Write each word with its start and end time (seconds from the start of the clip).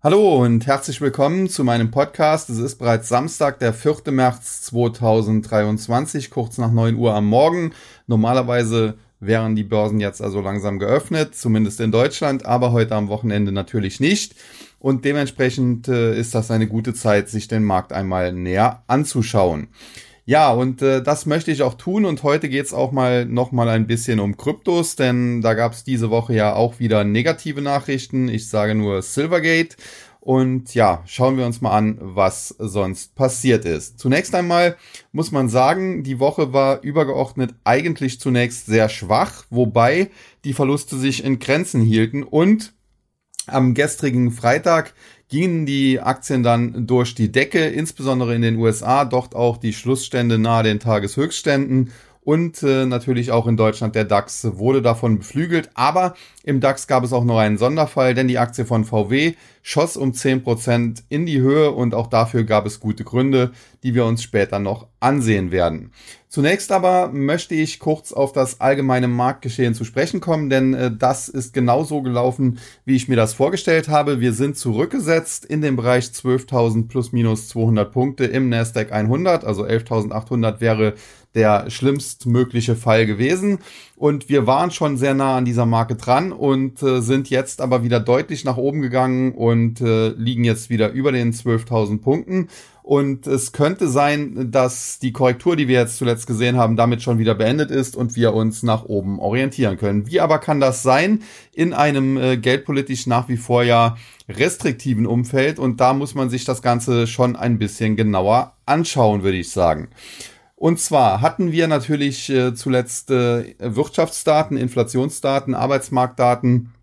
Hallo 0.00 0.44
und 0.44 0.64
herzlich 0.68 1.00
willkommen 1.00 1.48
zu 1.48 1.64
meinem 1.64 1.90
Podcast. 1.90 2.50
Es 2.50 2.58
ist 2.58 2.76
bereits 2.76 3.08
Samstag, 3.08 3.58
der 3.58 3.72
4. 3.72 4.12
März 4.12 4.62
2023, 4.62 6.30
kurz 6.30 6.56
nach 6.56 6.70
9 6.70 6.94
Uhr 6.94 7.14
am 7.14 7.26
Morgen. 7.26 7.72
Normalerweise 8.06 8.94
wären 9.18 9.56
die 9.56 9.64
Börsen 9.64 9.98
jetzt 9.98 10.22
also 10.22 10.40
langsam 10.40 10.78
geöffnet, 10.78 11.34
zumindest 11.34 11.80
in 11.80 11.90
Deutschland, 11.90 12.46
aber 12.46 12.70
heute 12.70 12.94
am 12.94 13.08
Wochenende 13.08 13.50
natürlich 13.50 13.98
nicht. 13.98 14.36
Und 14.78 15.04
dementsprechend 15.04 15.88
äh, 15.88 16.16
ist 16.16 16.32
das 16.32 16.52
eine 16.52 16.68
gute 16.68 16.94
Zeit, 16.94 17.28
sich 17.28 17.48
den 17.48 17.64
Markt 17.64 17.92
einmal 17.92 18.32
näher 18.32 18.84
anzuschauen. 18.86 19.66
Ja, 20.28 20.52
und 20.52 20.82
äh, 20.82 21.02
das 21.02 21.24
möchte 21.24 21.50
ich 21.50 21.62
auch 21.62 21.72
tun 21.72 22.04
und 22.04 22.22
heute 22.22 22.50
geht's 22.50 22.74
auch 22.74 22.92
mal 22.92 23.24
noch 23.24 23.50
mal 23.50 23.70
ein 23.70 23.86
bisschen 23.86 24.20
um 24.20 24.36
Kryptos, 24.36 24.94
denn 24.94 25.40
da 25.40 25.54
gab's 25.54 25.84
diese 25.84 26.10
Woche 26.10 26.34
ja 26.34 26.52
auch 26.52 26.80
wieder 26.80 27.02
negative 27.02 27.62
Nachrichten. 27.62 28.28
Ich 28.28 28.50
sage 28.50 28.74
nur 28.74 29.00
Silvergate. 29.00 29.76
Und 30.20 30.74
ja, 30.74 31.02
schauen 31.06 31.38
wir 31.38 31.46
uns 31.46 31.62
mal 31.62 31.70
an, 31.70 31.96
was 32.02 32.48
sonst 32.58 33.14
passiert 33.14 33.64
ist. 33.64 33.98
Zunächst 33.98 34.34
einmal 34.34 34.76
muss 35.12 35.32
man 35.32 35.48
sagen, 35.48 36.02
die 36.02 36.18
Woche 36.18 36.52
war 36.52 36.82
übergeordnet 36.82 37.54
eigentlich 37.64 38.20
zunächst 38.20 38.66
sehr 38.66 38.90
schwach, 38.90 39.46
wobei 39.48 40.10
die 40.44 40.52
Verluste 40.52 40.98
sich 40.98 41.24
in 41.24 41.38
Grenzen 41.38 41.80
hielten 41.80 42.22
und 42.22 42.74
am 43.46 43.72
gestrigen 43.72 44.30
Freitag 44.30 44.92
gingen 45.28 45.66
die 45.66 46.00
Aktien 46.00 46.42
dann 46.42 46.86
durch 46.86 47.14
die 47.14 47.30
Decke, 47.30 47.66
insbesondere 47.66 48.34
in 48.34 48.42
den 48.42 48.56
USA, 48.56 49.04
dort 49.04 49.34
auch 49.34 49.58
die 49.58 49.72
Schlussstände 49.72 50.38
nahe 50.38 50.62
den 50.62 50.80
Tageshöchstständen 50.80 51.90
und 52.28 52.62
äh, 52.62 52.84
natürlich 52.84 53.30
auch 53.32 53.46
in 53.46 53.56
Deutschland 53.56 53.94
der 53.94 54.04
DAX 54.04 54.46
wurde 54.58 54.82
davon 54.82 55.18
beflügelt. 55.18 55.70
Aber 55.72 56.14
im 56.44 56.60
DAX 56.60 56.86
gab 56.86 57.02
es 57.02 57.14
auch 57.14 57.24
noch 57.24 57.38
einen 57.38 57.56
Sonderfall, 57.56 58.12
denn 58.12 58.28
die 58.28 58.36
Aktie 58.36 58.66
von 58.66 58.84
VW 58.84 59.32
schoss 59.62 59.96
um 59.96 60.12
10% 60.12 61.04
in 61.08 61.24
die 61.24 61.40
Höhe 61.40 61.70
und 61.70 61.94
auch 61.94 62.06
dafür 62.06 62.44
gab 62.44 62.66
es 62.66 62.80
gute 62.80 63.02
Gründe, 63.02 63.52
die 63.82 63.94
wir 63.94 64.04
uns 64.04 64.22
später 64.22 64.58
noch 64.58 64.88
ansehen 65.00 65.52
werden. 65.52 65.92
Zunächst 66.30 66.72
aber 66.72 67.10
möchte 67.10 67.54
ich 67.54 67.78
kurz 67.78 68.12
auf 68.12 68.32
das 68.32 68.60
allgemeine 68.60 69.08
Marktgeschehen 69.08 69.74
zu 69.74 69.84
sprechen 69.84 70.20
kommen, 70.20 70.50
denn 70.50 70.74
äh, 70.74 70.90
das 70.94 71.30
ist 71.30 71.54
genauso 71.54 72.02
gelaufen, 72.02 72.58
wie 72.84 72.96
ich 72.96 73.08
mir 73.08 73.16
das 73.16 73.32
vorgestellt 73.32 73.88
habe. 73.88 74.20
Wir 74.20 74.34
sind 74.34 74.58
zurückgesetzt 74.58 75.46
in 75.46 75.62
den 75.62 75.76
Bereich 75.76 76.04
12.000 76.04 76.88
plus 76.88 77.12
minus 77.12 77.48
200 77.48 77.90
Punkte 77.90 78.24
im 78.26 78.50
Nasdaq 78.50 78.92
100, 78.92 79.44
also 79.44 79.64
11.800 79.64 80.60
wäre 80.60 80.94
der 81.34 81.70
schlimmstmögliche 81.70 82.74
Fall 82.76 83.06
gewesen. 83.06 83.58
Und 83.96 84.28
wir 84.28 84.46
waren 84.46 84.70
schon 84.70 84.96
sehr 84.96 85.14
nah 85.14 85.36
an 85.36 85.44
dieser 85.44 85.66
Marke 85.66 85.96
dran 85.96 86.32
und 86.32 86.82
äh, 86.82 87.00
sind 87.00 87.30
jetzt 87.30 87.60
aber 87.60 87.82
wieder 87.82 88.00
deutlich 88.00 88.44
nach 88.44 88.56
oben 88.56 88.80
gegangen 88.80 89.32
und 89.32 89.80
äh, 89.80 90.08
liegen 90.10 90.44
jetzt 90.44 90.70
wieder 90.70 90.90
über 90.90 91.12
den 91.12 91.32
12.000 91.32 92.00
Punkten. 92.00 92.48
Und 92.88 93.26
es 93.26 93.52
könnte 93.52 93.86
sein, 93.86 94.50
dass 94.50 94.98
die 94.98 95.12
Korrektur, 95.12 95.56
die 95.56 95.68
wir 95.68 95.78
jetzt 95.78 95.98
zuletzt 95.98 96.26
gesehen 96.26 96.56
haben, 96.56 96.74
damit 96.74 97.02
schon 97.02 97.18
wieder 97.18 97.34
beendet 97.34 97.70
ist 97.70 97.94
und 97.94 98.16
wir 98.16 98.32
uns 98.32 98.62
nach 98.62 98.84
oben 98.86 99.18
orientieren 99.20 99.76
können. 99.76 100.06
Wie 100.06 100.20
aber 100.20 100.38
kann 100.38 100.58
das 100.58 100.82
sein 100.82 101.20
in 101.52 101.74
einem 101.74 102.16
äh, 102.16 102.38
geldpolitisch 102.38 103.06
nach 103.06 103.28
wie 103.28 103.36
vor 103.36 103.62
ja 103.62 103.98
restriktiven 104.26 105.06
Umfeld? 105.06 105.58
Und 105.58 105.80
da 105.80 105.92
muss 105.92 106.14
man 106.14 106.30
sich 106.30 106.46
das 106.46 106.62
Ganze 106.62 107.06
schon 107.06 107.36
ein 107.36 107.58
bisschen 107.58 107.94
genauer 107.94 108.54
anschauen, 108.64 109.22
würde 109.22 109.36
ich 109.36 109.50
sagen. 109.50 109.88
Und 110.58 110.80
zwar 110.80 111.20
hatten 111.20 111.52
wir 111.52 111.68
natürlich 111.68 112.28
äh, 112.30 112.52
zuletzt 112.52 113.12
äh, 113.12 113.54
Wirtschaftsdaten, 113.60 114.56
Inflationsdaten, 114.56 115.54
Arbeitsmarktdaten, 115.54 116.74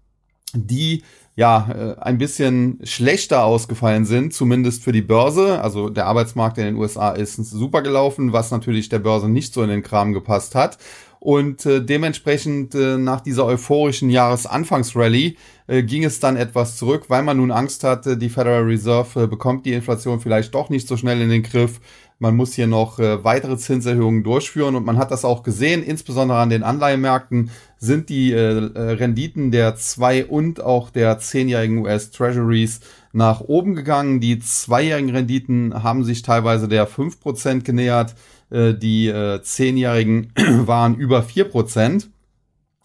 die 0.53 1.03
ja 1.35 1.67
äh, 1.69 2.01
ein 2.01 2.17
bisschen 2.17 2.79
schlechter 2.83 3.43
ausgefallen 3.43 4.05
sind, 4.05 4.33
zumindest 4.33 4.81
für 4.81 4.93
die 4.93 5.01
Börse. 5.01 5.61
Also 5.61 5.89
der 5.89 6.05
Arbeitsmarkt 6.05 6.57
in 6.57 6.63
den 6.63 6.75
USA 6.77 7.11
ist 7.11 7.35
super 7.35 7.81
gelaufen, 7.81 8.31
was 8.31 8.49
natürlich 8.49 8.87
der 8.87 8.99
Börse 8.99 9.27
nicht 9.27 9.53
so 9.53 9.61
in 9.61 9.69
den 9.69 9.83
Kram 9.83 10.13
gepasst 10.13 10.55
hat. 10.55 10.77
Und 11.19 11.65
äh, 11.65 11.83
dementsprechend 11.83 12.75
äh, 12.75 12.97
nach 12.97 13.19
dieser 13.19 13.45
euphorischen 13.45 14.11
Jahresanfangsrallye 14.11 15.35
äh, 15.67 15.81
ging 15.81 16.03
es 16.03 16.19
dann 16.19 16.37
etwas 16.37 16.77
zurück, 16.77 17.05
weil 17.07 17.23
man 17.23 17.37
nun 17.37 17.49
Angst 17.49 17.83
hatte, 17.83 18.15
die 18.15 18.29
Federal 18.29 18.61
Reserve 18.61 19.23
äh, 19.23 19.27
bekommt 19.27 19.65
die 19.65 19.73
Inflation 19.73 20.19
vielleicht 20.19 20.53
doch 20.53 20.69
nicht 20.69 20.87
so 20.87 20.97
schnell 20.97 21.19
in 21.21 21.29
den 21.29 21.41
Griff 21.41 21.81
man 22.19 22.35
muss 22.35 22.53
hier 22.53 22.67
noch 22.67 22.99
äh, 22.99 23.23
weitere 23.23 23.57
Zinserhöhungen 23.57 24.23
durchführen 24.23 24.75
und 24.75 24.85
man 24.85 24.97
hat 24.97 25.11
das 25.11 25.25
auch 25.25 25.43
gesehen, 25.43 25.83
insbesondere 25.83 26.39
an 26.39 26.49
den 26.49 26.63
Anleihemärkten 26.63 27.51
sind 27.77 28.09
die 28.09 28.31
äh, 28.31 28.37
äh 28.37 28.91
Renditen 28.93 29.51
der 29.51 29.75
zwei 29.75 30.25
und 30.25 30.61
auch 30.61 30.89
der 30.89 31.19
zehnjährigen 31.19 31.79
US 31.79 32.11
Treasuries 32.11 32.79
nach 33.11 33.41
oben 33.41 33.75
gegangen. 33.75 34.21
Die 34.21 34.39
zweijährigen 34.39 35.09
Renditen 35.09 35.83
haben 35.83 36.03
sich 36.03 36.21
teilweise 36.21 36.67
der 36.67 36.87
fünf 36.87 37.19
Prozent 37.19 37.65
genähert. 37.65 38.15
Äh, 38.49 38.73
die 38.73 39.07
äh, 39.07 39.41
zehnjährigen 39.41 40.31
waren 40.35 40.95
über 40.95 41.23
vier 41.23 41.45
Prozent. 41.45 42.09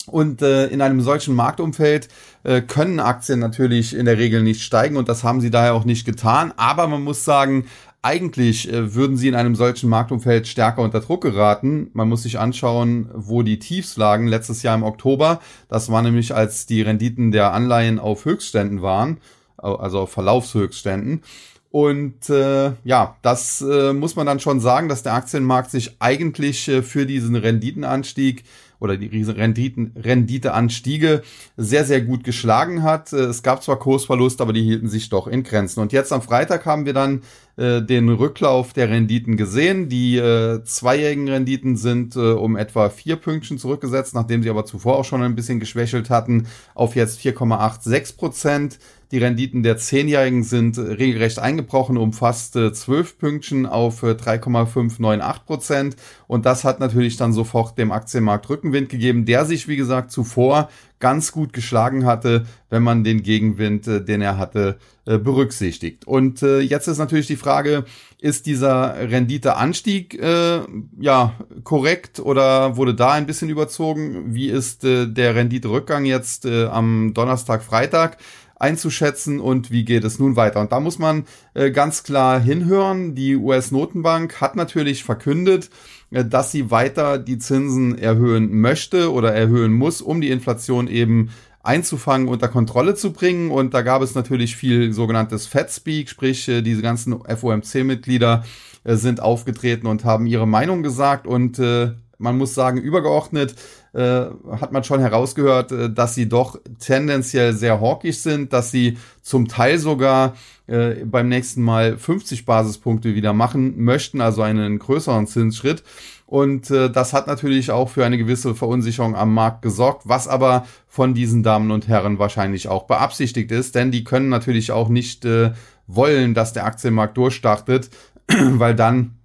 Und 0.07 0.43
äh, 0.43 0.67
in 0.69 0.81
einem 0.81 1.03
solchen 1.03 1.35
Marktumfeld 1.35 2.09
äh, 2.43 2.63
können 2.63 3.01
Aktien 3.01 3.39
natürlich 3.39 3.95
in 3.95 4.07
der 4.07 4.19
Regel 4.19 4.43
nicht 4.43 4.63
steigen 4.63 4.97
und 4.97 5.09
das 5.09 5.23
haben 5.23 5.41
sie 5.41 5.51
daher 5.51 5.75
auch 5.75 5.85
nicht 5.85 6.05
getan. 6.05 6.53
Aber 6.57 6.89
man 6.89 7.03
muss 7.05 7.25
sagen, 7.25 7.67
eigentlich 8.03 8.73
äh, 8.73 8.95
würden 8.95 9.17
sie 9.17 9.29
in 9.29 9.35
einem 9.35 9.55
solchen 9.55 9.91
Marktumfeld 9.91 10.49
stärker 10.49 10.83
unter 10.83 11.01
Druck 11.01 11.23
geraten. 11.23 11.91
Man 11.93 12.09
muss 12.09 12.23
sich 12.23 12.39
anschauen, 12.39 13.11
wo 13.15 13.43
die 13.43 13.59
Tiefs 13.59 13.97
lagen 13.97 14.27
letztes 14.27 14.63
Jahr 14.63 14.75
im 14.75 14.83
Oktober. 14.83 15.41
Das 15.69 15.91
war 15.91 16.01
nämlich, 16.03 16.35
als 16.35 16.67
die 16.67 16.83
Renditen 16.83 17.31
der 17.31 17.53
Anleihen 17.53 17.99
auf 17.99 18.25
Höchstständen 18.25 18.81
waren, 18.81 19.19
also 19.59 20.01
auf 20.01 20.13
Verlaufshöchstständen. 20.13 21.23
Und 21.71 22.29
äh, 22.31 22.73
ja, 22.83 23.17
das 23.23 23.61
äh, 23.61 23.93
muss 23.93 24.17
man 24.17 24.27
dann 24.27 24.41
schon 24.41 24.59
sagen, 24.61 24.89
dass 24.89 25.05
der 25.05 25.15
Aktienmarkt 25.15 25.71
sich 25.71 25.97
eigentlich 26.01 26.67
äh, 26.69 26.83
für 26.83 27.07
diesen 27.07 27.37
Renditenanstieg 27.37 28.43
oder 28.81 28.97
die 28.97 29.23
Renditen, 29.23 29.93
Renditeanstiege 29.95 31.23
sehr, 31.57 31.85
sehr 31.85 32.01
gut 32.01 32.25
geschlagen 32.25 32.83
hat. 32.83 33.13
Äh, 33.13 33.27
es 33.27 33.43
gab 33.43 33.63
zwar 33.63 33.79
Kursverluste, 33.79 34.43
aber 34.43 34.53
die 34.53 34.63
hielten 34.63 34.89
sich 34.89 35.09
doch 35.09 35.27
in 35.27 35.43
Grenzen. 35.45 35.81
Und 35.81 35.93
jetzt 35.93 36.13
am 36.13 36.23
Freitag 36.23 36.67
haben 36.67 36.87
wir 36.87 36.95
dann 36.95 37.23
äh, 37.57 37.83
den 37.83 38.09
Rücklauf 38.09 38.73
der 38.73 38.89
Renditen 38.89 39.37
gesehen. 39.37 39.89
Die 39.89 40.17
äh, 40.17 40.65
zweijährigen 40.65 41.29
Renditen 41.29 41.77
sind 41.77 42.17
äh, 42.17 42.21
um 42.21 42.57
etwa 42.57 42.89
vier 42.89 43.17
Pünktchen 43.17 43.59
zurückgesetzt, 43.59 44.15
nachdem 44.15 44.43
sie 44.43 44.51
aber 44.51 44.65
zuvor 44.65 44.97
auch 44.97 45.05
schon 45.05 45.23
ein 45.23 45.37
bisschen 45.37 45.61
geschwächelt 45.61 46.09
hatten, 46.09 46.47
auf 46.75 46.97
jetzt 46.97 47.21
4,86 47.21 48.17
Prozent. 48.17 48.79
Die 49.11 49.19
Renditen 49.19 49.65
der 49.65 49.77
Zehnjährigen 49.77 50.45
sind 50.45 50.79
regelrecht 50.79 51.41
eingebrochen 51.41 51.97
um 51.97 52.13
fast 52.13 52.55
äh, 52.55 52.73
12 52.73 53.19
Pünktchen 53.19 53.67
auf 53.67 54.05
äh, 54.05 54.15
3,598 54.15 55.45
Prozent. 55.47 55.97
Und 56.29 56.47
das 56.47 56.63
hat 56.63 56.79
natürlich 56.79 57.17
dann 57.17 57.33
sofort 57.33 57.77
dem 57.77 57.91
Aktienmarkt 57.91 58.49
Rückenwind 58.49 58.89
gegeben, 58.89 59.25
der 59.25 59.47
sich, 59.47 59.67
wie 59.67 59.77
gesagt, 59.77 60.13
zuvor 60.13 60.69
ganz 61.01 61.33
gut 61.33 61.53
geschlagen 61.53 62.05
hatte, 62.05 62.47
wenn 62.69 62.83
man 62.85 63.03
den 63.03 63.23
Gegenwind, 63.23 63.89
äh, 63.89 64.05
den 64.05 64.21
er 64.21 64.39
hatte, 64.39 64.79
äh, 65.07 65.19
berücksichtigt. 65.19 66.07
Und 66.07 66.43
äh, 66.43 66.61
jetzt 66.61 66.87
ist 66.87 66.99
natürlich 66.99 67.27
die 67.27 67.37
Frage, 67.37 67.85
ist 68.21 68.47
dieser 68.47 69.11
Renditeanstieg 69.11 70.15
äh, 70.23 70.61
ja 71.01 71.35
korrekt 71.65 72.21
oder 72.21 72.77
wurde 72.77 72.95
da 72.95 73.13
ein 73.13 73.27
bisschen 73.27 73.49
überzogen? 73.49 74.35
Wie 74.35 74.51
ist 74.51 74.85
äh, 74.85 75.07
der 75.07 75.35
Renditerückgang 75.35 76.05
jetzt 76.05 76.45
äh, 76.45 76.67
am 76.67 77.13
Donnerstag, 77.15 77.65
Freitag? 77.65 78.19
Einzuschätzen 78.61 79.41
und 79.41 79.71
wie 79.71 79.85
geht 79.85 80.05
es 80.05 80.19
nun 80.19 80.37
weiter. 80.37 80.61
Und 80.61 80.71
da 80.71 80.81
muss 80.81 80.99
man 80.99 81.25
äh, 81.55 81.71
ganz 81.71 82.03
klar 82.03 82.39
hinhören. 82.39 83.15
Die 83.15 83.37
US-Notenbank 83.37 84.41
hat 84.41 84.55
natürlich 84.55 85.03
verkündet, 85.03 85.71
äh, 86.11 86.25
dass 86.25 86.53
sie 86.53 86.71
weiter 86.71 87.19
die 87.19 87.39
Zinsen 87.39 87.99
erhöhen 87.99 88.61
möchte 88.61 89.13
oder 89.13 89.35
erhöhen 89.35 89.73
muss, 89.73 90.03
um 90.03 90.21
die 90.21 90.31
Inflation 90.31 90.89
eben 90.89 91.31
einzufangen, 91.63 92.29
unter 92.29 92.49
Kontrolle 92.49 92.95
zu 92.95 93.13
bringen. 93.13 93.51
Und 93.51 93.75
da 93.75 93.83
gab 93.83 94.03
es 94.03 94.15
natürlich 94.15 94.57
viel 94.57 94.93
sogenanntes 94.93 95.47
Fed 95.47 95.71
Speak, 95.71 96.09
sprich 96.09 96.49
äh, 96.49 96.63
diese 96.63 96.83
ganzen 96.83 97.19
FOMC-Mitglieder 97.23 98.45
äh, 98.85 98.95
sind 98.97 99.21
aufgetreten 99.21 99.87
und 99.87 100.05
haben 100.05 100.27
ihre 100.27 100.47
Meinung 100.47 100.83
gesagt. 100.83 101.27
Und 101.27 101.59
äh, 101.59 101.93
man 102.19 102.37
muss 102.37 102.55
sagen, 102.55 102.79
übergeordnet 102.79 103.55
äh, 103.93 104.27
hat 104.61 104.73
man 104.73 104.85
schon 104.85 105.01
herausgehört, 105.01 105.73
äh, 105.73 105.91
dass 105.91 106.15
sie 106.15 106.29
doch 106.29 106.59
tendenziell 106.79 107.53
sehr 107.53 107.81
hawkisch 107.81 108.19
sind, 108.19 108.53
dass 108.53 108.71
sie 108.71 108.99
zum 109.23 109.49
Teil 109.49 109.79
sogar 109.79 110.35
äh, 110.67 111.05
beim 111.05 111.29
nächsten 111.29 111.63
Mal 111.63 111.99
50 111.99 112.45
Basispunkte 112.45 113.15
wieder 113.15 113.33
machen 113.33 113.83
möchten, 113.83 114.21
also 114.21 114.43
einen 114.43 114.79
größeren 114.79 115.27
Zinsschritt. 115.27 115.83
Und 116.27 116.71
äh, 116.71 116.89
das 116.89 117.13
hat 117.13 117.27
natürlich 117.27 117.73
auch 117.73 117.89
für 117.89 118.05
eine 118.07 118.17
gewisse 118.17 118.55
Verunsicherung 118.55 119.17
am 119.17 119.35
Markt 119.35 119.63
gesorgt, 119.63 120.03
was 120.05 120.29
aber 120.29 120.65
von 120.87 121.13
diesen 121.13 121.43
Damen 121.43 121.73
und 121.73 121.89
Herren 121.89 122.21
wahrscheinlich 122.21 122.69
auch 122.69 122.85
beabsichtigt 122.85 123.51
ist, 123.51 123.75
denn 123.75 123.91
die 123.91 124.05
können 124.05 124.29
natürlich 124.29 124.71
auch 124.71 124.89
nicht 124.89 125.25
äh, 125.25 125.51
wollen, 125.89 126.35
dass 126.35 126.53
der 126.53 126.67
Aktienmarkt 126.67 127.17
durchstartet, 127.17 127.91
weil 128.29 128.77
dann 128.77 129.17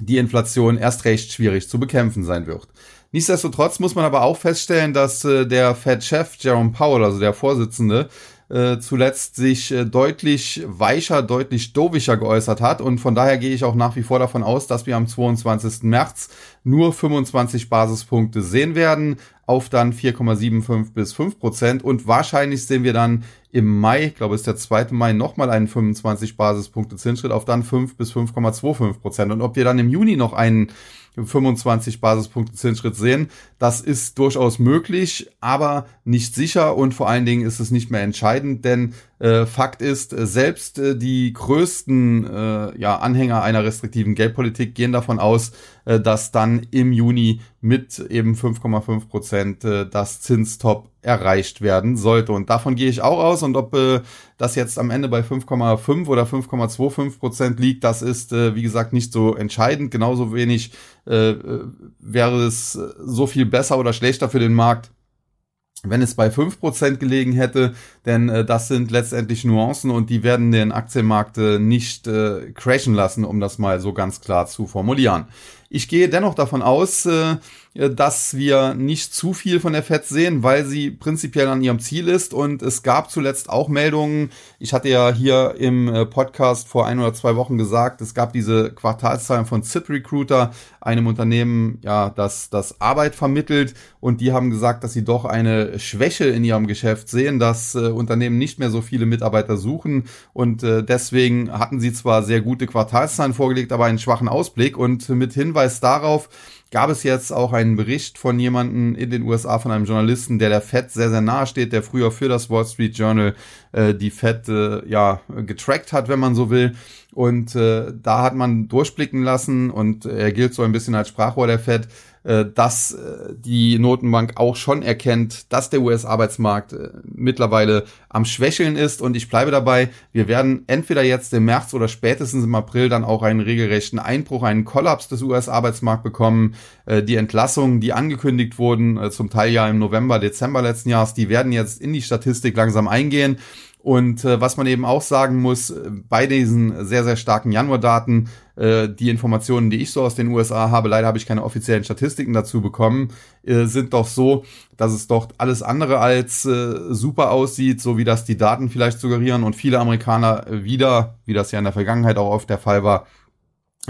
die 0.00 0.18
Inflation 0.18 0.78
erst 0.78 1.04
recht 1.04 1.32
schwierig 1.32 1.68
zu 1.68 1.78
bekämpfen 1.78 2.24
sein 2.24 2.48
wird. 2.48 2.66
Nichtsdestotrotz 3.12 3.78
muss 3.78 3.94
man 3.94 4.06
aber 4.06 4.22
auch 4.22 4.38
feststellen, 4.38 4.94
dass 4.94 5.24
äh, 5.24 5.46
der 5.46 5.74
Fed-Chef 5.74 6.36
Jerome 6.40 6.72
Powell, 6.72 7.04
also 7.04 7.20
der 7.20 7.34
Vorsitzende, 7.34 8.08
äh, 8.48 8.78
zuletzt 8.80 9.36
sich 9.36 9.70
äh, 9.70 9.84
deutlich 9.84 10.62
weicher, 10.66 11.22
deutlich 11.22 11.72
dovischer 11.72 12.16
geäußert 12.16 12.60
hat. 12.60 12.80
Und 12.80 12.98
von 12.98 13.14
daher 13.14 13.38
gehe 13.38 13.54
ich 13.54 13.64
auch 13.64 13.74
nach 13.74 13.96
wie 13.96 14.02
vor 14.02 14.18
davon 14.18 14.42
aus, 14.42 14.66
dass 14.66 14.86
wir 14.86 14.96
am 14.96 15.06
22. 15.06 15.84
März 15.84 16.28
nur 16.64 16.92
25 16.92 17.68
Basispunkte 17.68 18.42
sehen 18.42 18.74
werden 18.74 19.16
auf 19.46 19.68
dann 19.68 19.92
4,75 19.92 20.92
bis 20.92 21.12
5 21.12 21.38
Prozent. 21.38 21.84
Und 21.84 22.06
wahrscheinlich 22.06 22.66
sehen 22.66 22.84
wir 22.84 22.92
dann 22.92 23.24
im 23.52 23.80
Mai, 23.80 24.06
ich 24.06 24.14
glaube 24.16 24.34
ist 24.34 24.46
der 24.46 24.56
2. 24.56 24.88
Mai, 24.90 25.12
nochmal 25.12 25.50
einen 25.50 25.68
25 25.68 26.36
Basispunkte 26.36 26.96
Zinsschritt 26.96 27.32
auf 27.32 27.44
dann 27.44 27.62
5 27.62 27.96
bis 27.96 28.12
5,25 28.12 28.94
Prozent. 28.94 29.30
Und 29.30 29.42
ob 29.42 29.56
wir 29.56 29.64
dann 29.64 29.78
im 29.78 29.90
Juni 29.90 30.16
noch 30.16 30.32
einen 30.32 30.72
25 31.16 32.00
Basispunkte 32.00 32.54
Zinsschritt 32.54 32.96
sehen. 32.96 33.28
Das 33.58 33.80
ist 33.80 34.18
durchaus 34.18 34.58
möglich, 34.58 35.30
aber 35.40 35.86
nicht 36.04 36.34
sicher 36.34 36.76
und 36.76 36.94
vor 36.94 37.08
allen 37.08 37.26
Dingen 37.26 37.46
ist 37.46 37.60
es 37.60 37.70
nicht 37.70 37.90
mehr 37.90 38.02
entscheidend, 38.02 38.64
denn 38.64 38.94
äh, 39.18 39.44
Fakt 39.44 39.82
ist, 39.82 40.12
äh, 40.12 40.26
selbst 40.26 40.78
äh, 40.78 40.96
die 40.96 41.32
größten 41.32 42.26
äh, 42.26 42.78
ja, 42.78 42.96
Anhänger 42.96 43.42
einer 43.42 43.62
restriktiven 43.62 44.14
Geldpolitik 44.14 44.74
gehen 44.74 44.92
davon 44.92 45.18
aus, 45.18 45.52
äh, 45.84 46.00
dass 46.00 46.32
dann 46.32 46.66
im 46.70 46.92
Juni 46.92 47.40
mit 47.60 47.98
eben 47.98 48.34
5,5 48.34 49.08
Prozent 49.08 49.64
äh, 49.64 49.88
das 49.88 50.22
Zinstop 50.22 50.91
erreicht 51.02 51.60
werden 51.60 51.96
sollte. 51.96 52.32
Und 52.32 52.48
davon 52.48 52.76
gehe 52.76 52.88
ich 52.88 53.02
auch 53.02 53.18
aus. 53.18 53.42
Und 53.42 53.56
ob 53.56 53.74
äh, 53.74 54.00
das 54.38 54.54
jetzt 54.54 54.78
am 54.78 54.90
Ende 54.90 55.08
bei 55.08 55.20
5,5 55.20 56.06
oder 56.06 56.24
5,25 56.24 57.18
Prozent 57.18 57.60
liegt, 57.60 57.84
das 57.84 58.02
ist, 58.02 58.32
äh, 58.32 58.54
wie 58.54 58.62
gesagt, 58.62 58.92
nicht 58.92 59.12
so 59.12 59.34
entscheidend. 59.34 59.90
Genauso 59.90 60.32
wenig 60.32 60.72
äh, 61.04 61.34
wäre 61.98 62.46
es 62.46 62.72
so 62.72 63.26
viel 63.26 63.46
besser 63.46 63.78
oder 63.78 63.92
schlechter 63.92 64.28
für 64.28 64.38
den 64.38 64.54
Markt, 64.54 64.90
wenn 65.84 66.02
es 66.02 66.14
bei 66.14 66.28
5% 66.28 66.96
gelegen 66.96 67.32
hätte, 67.32 67.74
denn 68.06 68.28
äh, 68.28 68.44
das 68.44 68.68
sind 68.68 68.90
letztendlich 68.90 69.44
Nuancen 69.44 69.90
und 69.90 70.10
die 70.10 70.22
werden 70.22 70.52
den 70.52 70.70
Aktienmarkt 70.70 71.38
äh, 71.38 71.58
nicht 71.58 72.06
äh, 72.06 72.52
crashen 72.52 72.94
lassen, 72.94 73.24
um 73.24 73.40
das 73.40 73.58
mal 73.58 73.80
so 73.80 73.92
ganz 73.92 74.20
klar 74.20 74.46
zu 74.46 74.66
formulieren. 74.66 75.26
Ich 75.70 75.88
gehe 75.88 76.08
dennoch 76.08 76.34
davon 76.34 76.62
aus, 76.62 77.06
äh, 77.06 77.36
dass 77.74 78.36
wir 78.36 78.74
nicht 78.74 79.14
zu 79.14 79.32
viel 79.32 79.58
von 79.58 79.72
der 79.72 79.82
FED 79.82 80.04
sehen, 80.04 80.42
weil 80.42 80.66
sie 80.66 80.90
prinzipiell 80.90 81.48
an 81.48 81.62
ihrem 81.62 81.78
Ziel 81.78 82.08
ist. 82.08 82.34
Und 82.34 82.60
es 82.60 82.82
gab 82.82 83.10
zuletzt 83.10 83.48
auch 83.48 83.68
Meldungen. 83.68 84.30
Ich 84.58 84.74
hatte 84.74 84.90
ja 84.90 85.12
hier 85.12 85.54
im 85.58 85.88
äh, 85.88 86.04
Podcast 86.04 86.68
vor 86.68 86.86
ein 86.86 86.98
oder 86.98 87.14
zwei 87.14 87.34
Wochen 87.36 87.56
gesagt, 87.56 88.02
es 88.02 88.12
gab 88.12 88.34
diese 88.34 88.72
Quartalszahlen 88.72 89.46
von 89.46 89.62
Zip 89.62 89.88
Recruiter, 89.88 90.52
einem 90.82 91.06
Unternehmen, 91.06 91.78
ja, 91.82 92.10
das, 92.10 92.50
das 92.50 92.80
Arbeit 92.80 93.14
vermittelt. 93.14 93.72
Und 94.00 94.20
die 94.20 94.32
haben 94.32 94.50
gesagt, 94.50 94.84
dass 94.84 94.92
sie 94.92 95.04
doch 95.04 95.24
eine 95.24 95.78
Schwäche 95.78 96.26
in 96.26 96.44
ihrem 96.44 96.66
Geschäft 96.66 97.08
sehen, 97.08 97.38
dass 97.38 97.74
äh, 97.74 97.88
Unternehmen 97.88 98.36
nicht 98.36 98.58
mehr 98.58 98.70
so 98.70 98.82
viele 98.82 99.06
Mitarbeiter 99.06 99.56
suchen. 99.56 100.04
Und 100.34 100.62
äh, 100.62 100.82
deswegen 100.84 101.50
hatten 101.50 101.80
sie 101.80 101.94
zwar 101.94 102.22
sehr 102.22 102.42
gute 102.42 102.66
Quartalszahlen 102.66 103.32
vorgelegt, 103.32 103.72
aber 103.72 103.86
einen 103.86 103.98
schwachen 103.98 104.28
Ausblick. 104.28 104.76
Und 104.76 105.08
mit 105.08 105.32
Hinweis 105.32 105.80
darauf, 105.80 106.28
gab 106.72 106.90
es 106.90 107.04
jetzt 107.04 107.32
auch 107.32 107.52
einen 107.52 107.76
Bericht 107.76 108.18
von 108.18 108.40
jemandem 108.40 108.96
in 108.96 109.10
den 109.10 109.22
USA, 109.22 109.58
von 109.58 109.70
einem 109.70 109.84
Journalisten, 109.84 110.38
der 110.38 110.48
der 110.48 110.62
Fed 110.62 110.90
sehr, 110.90 111.10
sehr 111.10 111.20
nahe 111.20 111.46
steht, 111.46 111.72
der 111.72 111.82
früher 111.82 112.10
für 112.10 112.28
das 112.28 112.50
Wall 112.50 112.64
Street 112.64 112.96
Journal 112.96 113.34
äh, 113.72 113.94
die 113.94 114.10
Fed 114.10 114.48
äh, 114.48 114.84
ja 114.88 115.20
getrackt 115.46 115.92
hat, 115.92 116.08
wenn 116.08 116.18
man 116.18 116.34
so 116.34 116.50
will. 116.50 116.74
Und 117.12 117.54
äh, 117.54 117.92
da 118.02 118.22
hat 118.22 118.34
man 118.34 118.68
durchblicken 118.68 119.22
lassen 119.22 119.70
und 119.70 120.06
er 120.06 120.32
gilt 120.32 120.54
so 120.54 120.62
ein 120.62 120.72
bisschen 120.72 120.94
als 120.94 121.08
Sprachrohr 121.08 121.46
der 121.46 121.58
Fed, 121.58 121.88
dass 122.24 122.92
äh, 122.92 123.34
die 123.36 123.78
Notenbank 123.78 124.34
auch 124.36 124.56
schon 124.56 124.82
erkennt, 124.82 125.52
dass 125.52 125.70
der 125.70 125.80
US-Arbeitsmarkt 125.82 126.72
äh, 126.72 126.90
mittlerweile 127.04 127.84
am 128.08 128.24
Schwächeln 128.24 128.76
ist. 128.76 129.02
Und 129.02 129.16
ich 129.16 129.28
bleibe 129.28 129.50
dabei, 129.50 129.90
wir 130.12 130.28
werden 130.28 130.62
entweder 130.66 131.02
jetzt 131.02 131.32
im 131.34 131.44
März 131.46 131.74
oder 131.74 131.88
spätestens 131.88 132.44
im 132.44 132.54
April 132.54 132.88
dann 132.88 133.04
auch 133.04 133.22
einen 133.22 133.40
regelrechten 133.40 133.98
Einbruch, 133.98 134.42
einen 134.42 134.64
Kollaps 134.64 135.08
des 135.08 135.22
US-Arbeitsmarkts 135.22 136.02
bekommen. 136.02 136.54
Die 136.86 137.16
Entlassungen, 137.16 137.80
die 137.80 137.92
angekündigt 137.92 138.58
wurden, 138.58 139.10
zum 139.10 139.30
Teil 139.30 139.52
ja 139.52 139.68
im 139.68 139.78
November, 139.78 140.18
Dezember 140.18 140.62
letzten 140.62 140.90
Jahres, 140.90 141.14
die 141.14 141.28
werden 141.28 141.52
jetzt 141.52 141.80
in 141.80 141.92
die 141.92 142.02
Statistik 142.02 142.56
langsam 142.56 142.88
eingehen. 142.88 143.38
Und 143.82 144.24
äh, 144.24 144.40
was 144.40 144.56
man 144.56 144.66
eben 144.66 144.84
auch 144.84 145.02
sagen 145.02 145.40
muss, 145.40 145.70
äh, 145.70 145.90
bei 146.08 146.26
diesen 146.26 146.84
sehr, 146.86 147.02
sehr 147.02 147.16
starken 147.16 147.50
Januardaten, 147.50 148.28
äh, 148.56 148.88
die 148.88 149.10
Informationen, 149.10 149.70
die 149.70 149.82
ich 149.82 149.92
so 149.92 150.02
aus 150.02 150.14
den 150.14 150.28
USA 150.28 150.70
habe, 150.70 150.88
leider 150.88 151.06
habe 151.06 151.18
ich 151.18 151.26
keine 151.26 151.44
offiziellen 151.44 151.84
Statistiken 151.84 152.32
dazu 152.32 152.60
bekommen, 152.60 153.08
äh, 153.42 153.64
sind 153.64 153.92
doch 153.92 154.06
so, 154.06 154.44
dass 154.76 154.92
es 154.92 155.06
doch 155.06 155.28
alles 155.38 155.62
andere 155.62 155.98
als 155.98 156.44
äh, 156.44 156.92
super 156.94 157.30
aussieht, 157.30 157.80
so 157.80 157.96
wie 157.96 158.04
das 158.04 158.24
die 158.24 158.36
Daten 158.36 158.68
vielleicht 158.68 159.00
suggerieren 159.00 159.42
und 159.42 159.56
viele 159.56 159.78
Amerikaner 159.78 160.46
wieder, 160.50 161.18
wie 161.24 161.34
das 161.34 161.52
ja 161.52 161.58
in 161.58 161.64
der 161.64 161.72
Vergangenheit 161.72 162.18
auch 162.18 162.30
oft 162.30 162.50
der 162.50 162.58
Fall 162.58 162.84
war, 162.84 163.06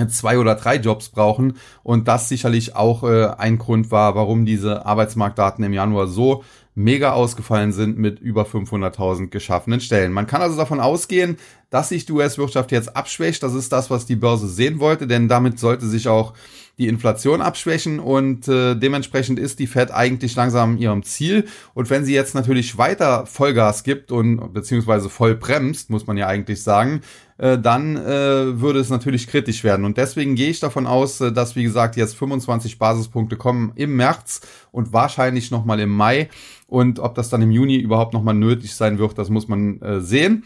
zwei 0.08 0.38
oder 0.38 0.54
drei 0.54 0.76
Jobs 0.76 1.10
brauchen 1.10 1.58
und 1.82 2.08
das 2.08 2.28
sicherlich 2.28 2.76
auch 2.76 3.04
äh, 3.04 3.26
ein 3.36 3.58
Grund 3.58 3.90
war, 3.90 4.14
warum 4.14 4.46
diese 4.46 4.86
Arbeitsmarktdaten 4.86 5.64
im 5.64 5.72
Januar 5.72 6.06
so 6.06 6.44
mega 6.74 7.12
ausgefallen 7.12 7.72
sind 7.72 7.98
mit 7.98 8.18
über 8.18 8.44
500.000 8.44 9.28
geschaffenen 9.28 9.80
Stellen. 9.80 10.12
Man 10.12 10.26
kann 10.26 10.40
also 10.40 10.56
davon 10.56 10.80
ausgehen, 10.80 11.36
dass 11.72 11.88
sich 11.88 12.04
die 12.04 12.12
US-Wirtschaft 12.12 12.70
jetzt 12.70 12.94
abschwächt. 12.94 13.42
Das 13.42 13.54
ist 13.54 13.72
das, 13.72 13.88
was 13.88 14.04
die 14.04 14.14
Börse 14.14 14.46
sehen 14.46 14.78
wollte, 14.78 15.06
denn 15.06 15.26
damit 15.26 15.58
sollte 15.58 15.86
sich 15.86 16.06
auch 16.06 16.34
die 16.76 16.86
Inflation 16.86 17.40
abschwächen 17.40 17.98
und 17.98 18.46
äh, 18.46 18.74
dementsprechend 18.74 19.38
ist 19.38 19.58
die 19.58 19.66
Fed 19.66 19.90
eigentlich 19.90 20.34
langsam 20.36 20.76
ihrem 20.76 21.02
Ziel. 21.02 21.46
Und 21.72 21.88
wenn 21.88 22.04
sie 22.04 22.12
jetzt 22.12 22.34
natürlich 22.34 22.76
weiter 22.76 23.24
Vollgas 23.24 23.84
gibt 23.84 24.12
und 24.12 24.52
beziehungsweise 24.52 25.08
voll 25.08 25.34
bremst, 25.34 25.88
muss 25.88 26.06
man 26.06 26.18
ja 26.18 26.26
eigentlich 26.26 26.62
sagen, 26.62 27.00
äh, 27.38 27.58
dann 27.58 27.96
äh, 27.96 28.60
würde 28.60 28.78
es 28.78 28.90
natürlich 28.90 29.26
kritisch 29.26 29.64
werden. 29.64 29.86
Und 29.86 29.96
deswegen 29.96 30.34
gehe 30.34 30.50
ich 30.50 30.60
davon 30.60 30.86
aus, 30.86 31.20
äh, 31.22 31.32
dass, 31.32 31.56
wie 31.56 31.62
gesagt, 31.62 31.96
jetzt 31.96 32.16
25 32.16 32.78
Basispunkte 32.78 33.36
kommen 33.36 33.72
im 33.76 33.96
März 33.96 34.42
und 34.72 34.92
wahrscheinlich 34.92 35.50
nochmal 35.50 35.80
im 35.80 35.90
Mai. 35.90 36.28
Und 36.66 36.98
ob 36.98 37.14
das 37.14 37.30
dann 37.30 37.42
im 37.42 37.50
Juni 37.50 37.76
überhaupt 37.76 38.12
nochmal 38.12 38.34
nötig 38.34 38.74
sein 38.74 38.98
wird, 38.98 39.16
das 39.18 39.30
muss 39.30 39.48
man 39.48 39.80
äh, 39.80 40.00
sehen. 40.00 40.44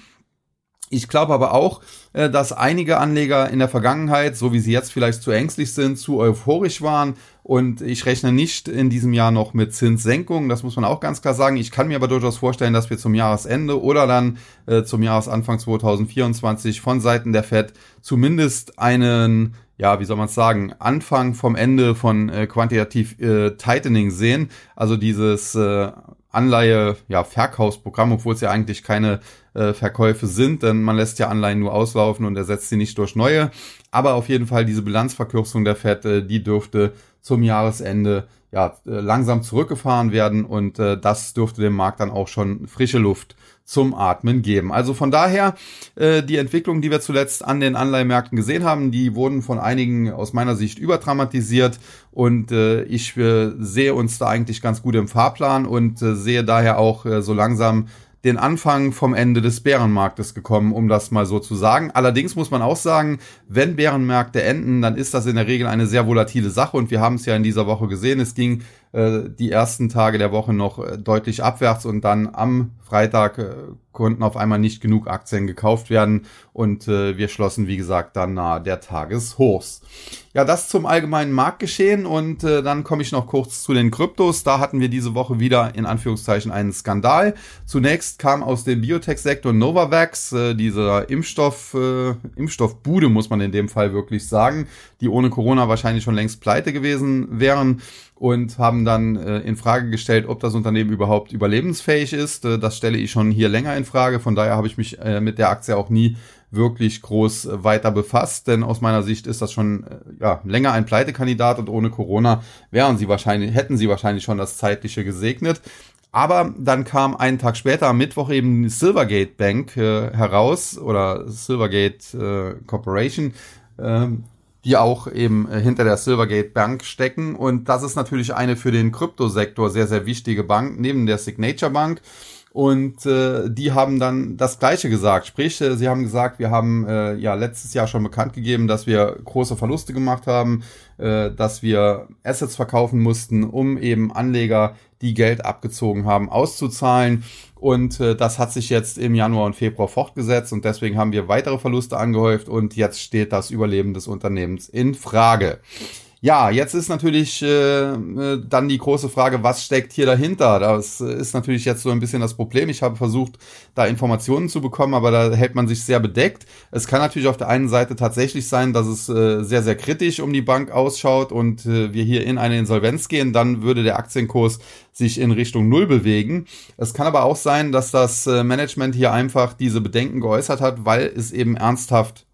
Ich 0.88 1.08
glaube 1.08 1.34
aber 1.34 1.52
auch, 1.52 1.80
äh, 2.12 2.30
dass 2.30 2.52
einige 2.52 2.98
Anleger 2.98 3.50
in 3.50 3.58
der 3.58 3.68
Vergangenheit, 3.68 4.36
so 4.36 4.52
wie 4.52 4.60
sie 4.60 4.72
jetzt 4.72 4.92
vielleicht 4.92 5.22
zu 5.22 5.32
ängstlich 5.32 5.72
sind, 5.72 5.98
zu 5.98 6.18
euphorisch 6.18 6.80
waren. 6.80 7.14
Und 7.42 7.80
ich 7.80 8.06
rechne 8.06 8.32
nicht 8.32 8.68
in 8.68 8.90
diesem 8.90 9.12
Jahr 9.12 9.30
noch 9.30 9.54
mit 9.54 9.74
Zinssenkungen. 9.74 10.48
Das 10.48 10.62
muss 10.62 10.76
man 10.76 10.84
auch 10.84 11.00
ganz 11.00 11.22
klar 11.22 11.34
sagen. 11.34 11.56
Ich 11.56 11.70
kann 11.70 11.88
mir 11.88 11.96
aber 11.96 12.08
durchaus 12.08 12.38
vorstellen, 12.38 12.72
dass 12.72 12.90
wir 12.90 12.98
zum 12.98 13.14
Jahresende 13.14 13.80
oder 13.80 14.06
dann 14.06 14.38
äh, 14.66 14.82
zum 14.82 15.02
Jahresanfang 15.02 15.58
2024 15.58 16.80
von 16.80 17.00
Seiten 17.00 17.32
der 17.32 17.44
Fed 17.44 17.72
zumindest 18.00 18.78
einen 18.78 19.55
ja, 19.78 20.00
wie 20.00 20.06
soll 20.06 20.16
man 20.16 20.24
es 20.24 20.34
sagen, 20.34 20.72
Anfang 20.78 21.34
vom 21.34 21.55
Ende 21.55 21.94
von 21.94 22.31
äh, 22.31 22.46
quantitativ 22.46 23.20
äh, 23.20 23.56
Tightening 23.58 24.10
sehen. 24.10 24.48
Also 24.74 24.96
dieses 24.96 25.55
Anleihe, 26.36 26.96
ja, 27.08 27.24
Verkaufsprogramm, 27.24 28.12
obwohl 28.12 28.34
es 28.34 28.40
ja 28.40 28.50
eigentlich 28.50 28.82
keine 28.82 29.20
äh, 29.55 29.72
Verkäufe 29.72 30.26
sind, 30.26 30.62
denn 30.62 30.82
man 30.82 30.96
lässt 30.96 31.19
ja 31.19 31.28
Anleihen 31.28 31.60
nur 31.60 31.72
auslaufen 31.72 32.26
und 32.26 32.36
ersetzt 32.36 32.69
sie 32.69 32.76
nicht 32.76 32.98
durch 32.98 33.16
neue. 33.16 33.50
Aber 33.90 34.14
auf 34.14 34.28
jeden 34.28 34.46
Fall 34.46 34.64
diese 34.64 34.82
Bilanzverkürzung 34.82 35.64
der 35.64 35.76
FED, 35.76 36.05
äh, 36.05 36.22
die 36.22 36.43
dürfte 36.43 36.93
zum 37.22 37.43
Jahresende 37.43 38.28
ja, 38.53 38.76
äh, 38.86 39.00
langsam 39.00 39.43
zurückgefahren 39.43 40.12
werden 40.12 40.44
und 40.44 40.79
äh, 40.79 40.98
das 40.98 41.34
dürfte 41.34 41.60
dem 41.60 41.74
Markt 41.74 42.00
dann 42.00 42.10
auch 42.10 42.29
schon 42.29 42.67
frische 42.67 42.98
Luft 42.98 43.36
zum 43.65 43.94
Atmen 43.94 44.43
geben. 44.43 44.72
Also 44.72 44.94
von 44.94 45.10
daher, 45.10 45.56
äh, 45.96 46.22
die 46.22 46.36
Entwicklung, 46.36 46.81
die 46.81 46.91
wir 46.91 47.00
zuletzt 47.00 47.44
an 47.44 47.58
den 47.58 47.74
Anleihmärkten 47.74 48.36
gesehen 48.36 48.62
haben, 48.65 48.93
die 48.93 49.17
wurden 49.17 49.43
von 49.43 49.58
einigen 49.58 50.12
aus 50.12 50.32
meiner 50.32 50.55
Sicht 50.55 50.79
überdramatisiert 50.79 51.81
und 52.12 52.53
äh, 52.53 52.84
ich 52.84 53.17
äh, 53.17 53.53
sehe 53.58 53.94
uns 53.94 54.19
da 54.19 54.29
eigentlich 54.29 54.62
ganz 54.62 54.82
gut 54.82 54.94
im 54.94 55.08
Fahrplan 55.08 55.67
und 55.67 56.00
äh, 56.00 56.15
sehe 56.15 56.44
daher 56.44 56.79
auch 56.79 57.05
äh, 57.06 57.22
so 57.22 57.34
langsam 57.34 57.88
den 58.26 58.38
Anfang 58.38 58.90
vom 58.90 59.14
Ende 59.14 59.40
des 59.40 59.60
Bärenmarktes 59.60 60.34
gekommen, 60.34 60.72
um 60.72 60.88
das 60.88 61.12
mal 61.12 61.26
so 61.26 61.38
zu 61.38 61.54
sagen. 61.54 61.92
Allerdings 61.94 62.34
muss 62.34 62.50
man 62.50 62.60
auch 62.60 62.76
sagen, 62.76 63.18
wenn 63.48 63.76
Bärenmärkte 63.76 64.42
enden, 64.42 64.82
dann 64.82 64.96
ist 64.96 65.14
das 65.14 65.26
in 65.26 65.36
der 65.36 65.46
Regel 65.46 65.68
eine 65.68 65.86
sehr 65.86 66.08
volatile 66.08 66.50
Sache 66.50 66.76
und 66.76 66.90
wir 66.90 67.00
haben 67.00 67.14
es 67.14 67.24
ja 67.24 67.36
in 67.36 67.44
dieser 67.44 67.68
Woche 67.68 67.86
gesehen. 67.86 68.18
Es 68.18 68.34
ging 68.34 68.62
äh, 68.93 69.28
die 69.28 69.50
ersten 69.50 69.88
Tage 69.88 70.16
der 70.16 70.32
Woche 70.32 70.55
noch 70.55 70.78
äh, 70.78 70.96
deutlich 70.96 71.43
abwärts 71.43 71.84
und 71.84 72.02
dann 72.02 72.31
am 72.32 72.70
Freitag 72.82 73.38
äh, 73.38 73.50
konnten 73.93 74.22
auf 74.22 74.36
einmal 74.36 74.58
nicht 74.58 74.81
genug 74.81 75.08
Aktien 75.08 75.46
gekauft 75.46 75.90
werden 75.90 76.26
und 76.52 76.86
wir 76.86 77.28
schlossen, 77.28 77.66
wie 77.66 77.78
gesagt, 77.78 78.14
dann 78.14 78.34
nahe 78.34 78.60
der 78.60 78.81
Tageshochs. 78.81 79.81
Ja, 80.34 80.44
das 80.44 80.69
zum 80.69 80.84
allgemeinen 80.84 81.32
Marktgeschehen 81.32 82.05
und 82.05 82.43
dann 82.43 82.84
komme 82.84 83.00
ich 83.00 83.12
noch 83.12 83.26
kurz 83.26 83.62
zu 83.62 83.72
den 83.72 83.90
Kryptos. 83.90 84.44
Da 84.44 84.58
hatten 84.58 84.81
wir 84.81 84.90
diese 84.90 85.14
Woche 85.14 85.40
wieder 85.40 85.74
in 85.76 85.86
Anführungszeichen 85.86 86.52
einen 86.52 86.74
Skandal. 86.74 87.34
Zunächst 87.64 88.19
kam 88.19 88.43
aus 88.43 88.64
dem 88.64 88.82
Biotech-Sektor 88.82 89.55
Novavax, 89.55 90.28
dieser 90.58 91.08
Impfstoff, 91.08 91.74
Impfstoffbude, 92.36 93.08
muss 93.08 93.31
man 93.31 93.40
in 93.40 93.52
dem 93.52 93.70
Fall 93.70 93.94
wirklich 93.94 94.28
sagen, 94.28 94.69
die 95.00 95.08
ohne 95.08 95.31
Corona 95.31 95.69
wahrscheinlich 95.69 96.05
schon 96.05 96.15
längst 96.15 96.41
pleite 96.41 96.72
gewesen 96.72 97.41
wären. 97.41 97.82
und 98.15 98.58
haben 98.58 98.86
dann 98.86 99.17
äh, 99.17 99.41
in 99.41 99.56
Frage 99.56 99.91
gestellt, 99.91 100.26
ob 100.26 100.41
das 100.41 100.55
Unternehmen 100.55 100.91
überhaupt 100.91 101.32
überlebensfähig 101.32 102.15
ist. 102.15 102.46
Äh, 102.46 102.58
das 102.58 102.76
stelle 102.79 102.96
ich 102.96 103.10
schon 103.10 103.31
hier 103.31 103.50
länger 103.50 103.76
in 103.76 103.84
Frage. 103.84 104.20
Von 104.20 104.34
daher 104.34 104.56
habe 104.56 104.67
ich 104.67 104.79
mich 104.79 104.98
äh, 104.98 105.20
mit 105.20 105.38
der 105.38 105.50
Aktie 105.50 105.76
auch 105.76 105.91
nie 105.91 106.17
wirklich 106.50 107.03
groß 107.03 107.46
äh, 107.46 107.65
weiter 107.65 107.91
befasst, 107.91 108.48
denn 108.48 108.62
aus 108.62 108.81
meiner 108.81 109.03
Sicht 109.03 109.26
ist 109.26 109.43
das 109.43 109.53
schon 109.53 109.84
äh, 109.84 109.96
ja, 110.20 110.41
länger 110.44 110.72
ein 110.72 110.86
Pleitekandidat 110.86 111.58
und 111.58 111.69
ohne 111.69 111.91
Corona 111.91 112.43
wären 112.70 112.96
sie 112.98 113.08
wahrscheinlich, 113.08 113.55
hätten 113.55 113.76
sie 113.76 113.88
wahrscheinlich 113.88 114.24
schon 114.24 114.38
das 114.38 114.56
zeitliche 114.56 115.05
gesegnet. 115.05 115.60
Aber 116.12 116.55
dann 116.56 116.84
kam 116.84 117.15
einen 117.15 117.38
Tag 117.38 117.58
später 117.58 117.88
am 117.88 117.98
Mittwoch 117.98 118.31
eben 118.31 118.70
Silvergate 118.70 119.36
Bank 119.36 119.76
äh, 119.76 120.10
heraus 120.12 120.79
oder 120.79 121.29
Silvergate 121.29 122.56
äh, 122.58 122.65
Corporation, 122.65 123.34
äh, 123.76 124.06
die 124.67 124.77
auch 124.77 125.06
eben 125.06 125.49
äh, 125.49 125.61
hinter 125.61 125.85
der 125.85 125.96
Silvergate 125.96 126.51
Bank 126.51 126.82
stecken. 126.82 127.37
Und 127.37 127.69
das 127.69 127.85
ist 127.85 127.94
natürlich 127.94 128.35
eine 128.35 128.56
für 128.56 128.73
den 128.73 128.91
Kryptosektor 128.91 129.70
sehr, 129.70 129.87
sehr 129.87 130.06
wichtige 130.06 130.43
Bank, 130.43 130.81
neben 130.81 131.06
der 131.06 131.19
Signature 131.19 131.70
Bank. 131.70 132.01
Und 132.51 133.06
äh, 133.06 133.49
die 133.49 133.73
haben 133.73 134.01
dann 134.01 134.37
das 134.37 134.58
Gleiche 134.58 134.91
gesagt. 134.91 135.27
Sprich, 135.27 135.61
äh, 135.61 135.77
sie 135.77 135.89
haben 135.89 136.03
gesagt, 136.03 136.41
wir 136.41 136.51
haben 136.51 136.85
äh, 136.89 137.15
ja 137.15 137.35
letztes 137.35 137.75
Jahr 137.75 137.87
schon 137.87 138.03
bekannt 138.03 138.32
gegeben, 138.32 138.67
dass 138.67 138.89
wir 138.89 139.17
große 139.25 139.56
Verluste 139.56 139.93
gemacht 139.93 140.27
haben, 140.27 140.65
äh, 140.99 141.31
dass 141.31 141.63
wir 141.63 142.08
Assets 142.25 142.56
verkaufen 142.56 142.99
mussten, 142.99 143.44
um 143.44 143.79
eben 143.79 144.11
Anleger, 144.11 144.75
die 145.01 145.15
Geld 145.15 145.44
abgezogen 145.44 146.06
haben, 146.06 146.29
auszuzahlen. 146.29 147.23
Und 147.58 148.01
äh, 148.01 148.15
das 148.15 148.39
hat 148.39 148.53
sich 148.53 148.69
jetzt 148.69 148.98
im 148.98 149.15
Januar 149.15 149.46
und 149.46 149.56
Februar 149.56 149.89
fortgesetzt 149.89 150.53
und 150.53 150.65
deswegen 150.65 150.98
haben 150.98 151.13
wir 151.13 151.27
weitere 151.29 151.58
Verluste 151.58 151.96
angehäuft 151.96 152.48
und 152.48 152.77
jetzt 152.77 153.01
steht 153.01 153.32
das 153.32 153.51
Überleben 153.51 153.94
des 153.94 154.06
Unternehmens 154.06 154.69
in 154.69 154.94
Frage. 154.94 155.60
Ja, 156.23 156.49
jetzt 156.51 156.75
ist 156.75 156.89
natürlich 156.89 157.43
äh, 157.43 157.46
äh, 157.93 158.43
dann 158.49 158.69
die 158.69 158.79
große 158.79 159.11
Frage, 159.11 159.43
was 159.43 159.63
steckt 159.65 159.93
hier 159.93 160.06
dahinter? 160.06 160.58
Das 160.58 161.01
ist 161.03 161.35
natürlich 161.35 161.67
jetzt 161.67 161.82
so 161.82 161.91
ein 161.91 162.01
bisschen 162.01 162.23
das 162.23 162.35
Problem. 162.35 162.70
Ich 162.70 162.82
habe 162.82 162.96
versucht, 162.96 163.35
da 163.75 163.85
Informationen 163.85 164.49
zu 164.49 164.63
bekommen, 164.63 164.94
aber 164.94 165.11
da 165.11 165.31
hält 165.32 165.55
man 165.55 165.69
sich 165.69 165.85
sehr 165.85 166.01
bedeckt. 166.01 166.46
Es 166.70 166.87
kann 166.87 167.01
natürlich 167.01 167.29
auf 167.29 167.37
der 167.37 167.49
einen 167.49 167.69
Seite 167.69 167.96
tatsächlich 167.96 168.49
sein, 168.49 168.73
dass 168.73 168.87
es 168.87 169.08
äh, 169.11 169.44
sehr, 169.44 169.63
sehr 169.63 169.77
kritisch 169.77 170.19
um 170.20 170.32
die 170.32 170.41
Bank 170.41 170.70
ausschaut 170.70 171.32
und 171.32 171.67
äh, 171.67 171.93
wir 171.93 172.03
hier 172.03 172.25
in 172.25 172.39
eine 172.39 172.58
Insolvenz 172.58 173.08
gehen. 173.08 173.35
Dann 173.35 173.63
würde 173.63 173.82
der 173.82 173.99
Aktienkurs 173.99 174.58
sich 174.93 175.20
in 175.20 175.32
Richtung 175.32 175.69
Null 175.69 175.87
bewegen. 175.87 176.46
Es 176.79 176.94
kann 176.94 177.06
aber 177.06 177.25
auch 177.25 177.37
sein, 177.37 177.73
dass 177.73 177.91
das 177.91 178.27
äh, 178.27 178.43
Management 178.43 178.94
hier 178.94 179.13
einfach 179.13 179.53
diese 179.53 179.82
Bedenken 179.82 180.23
geäußert 180.23 180.63
hat, 180.63 180.87
weil 180.87 181.13
es 181.15 181.31
eben 181.31 181.56
ernsthaft 181.56 182.25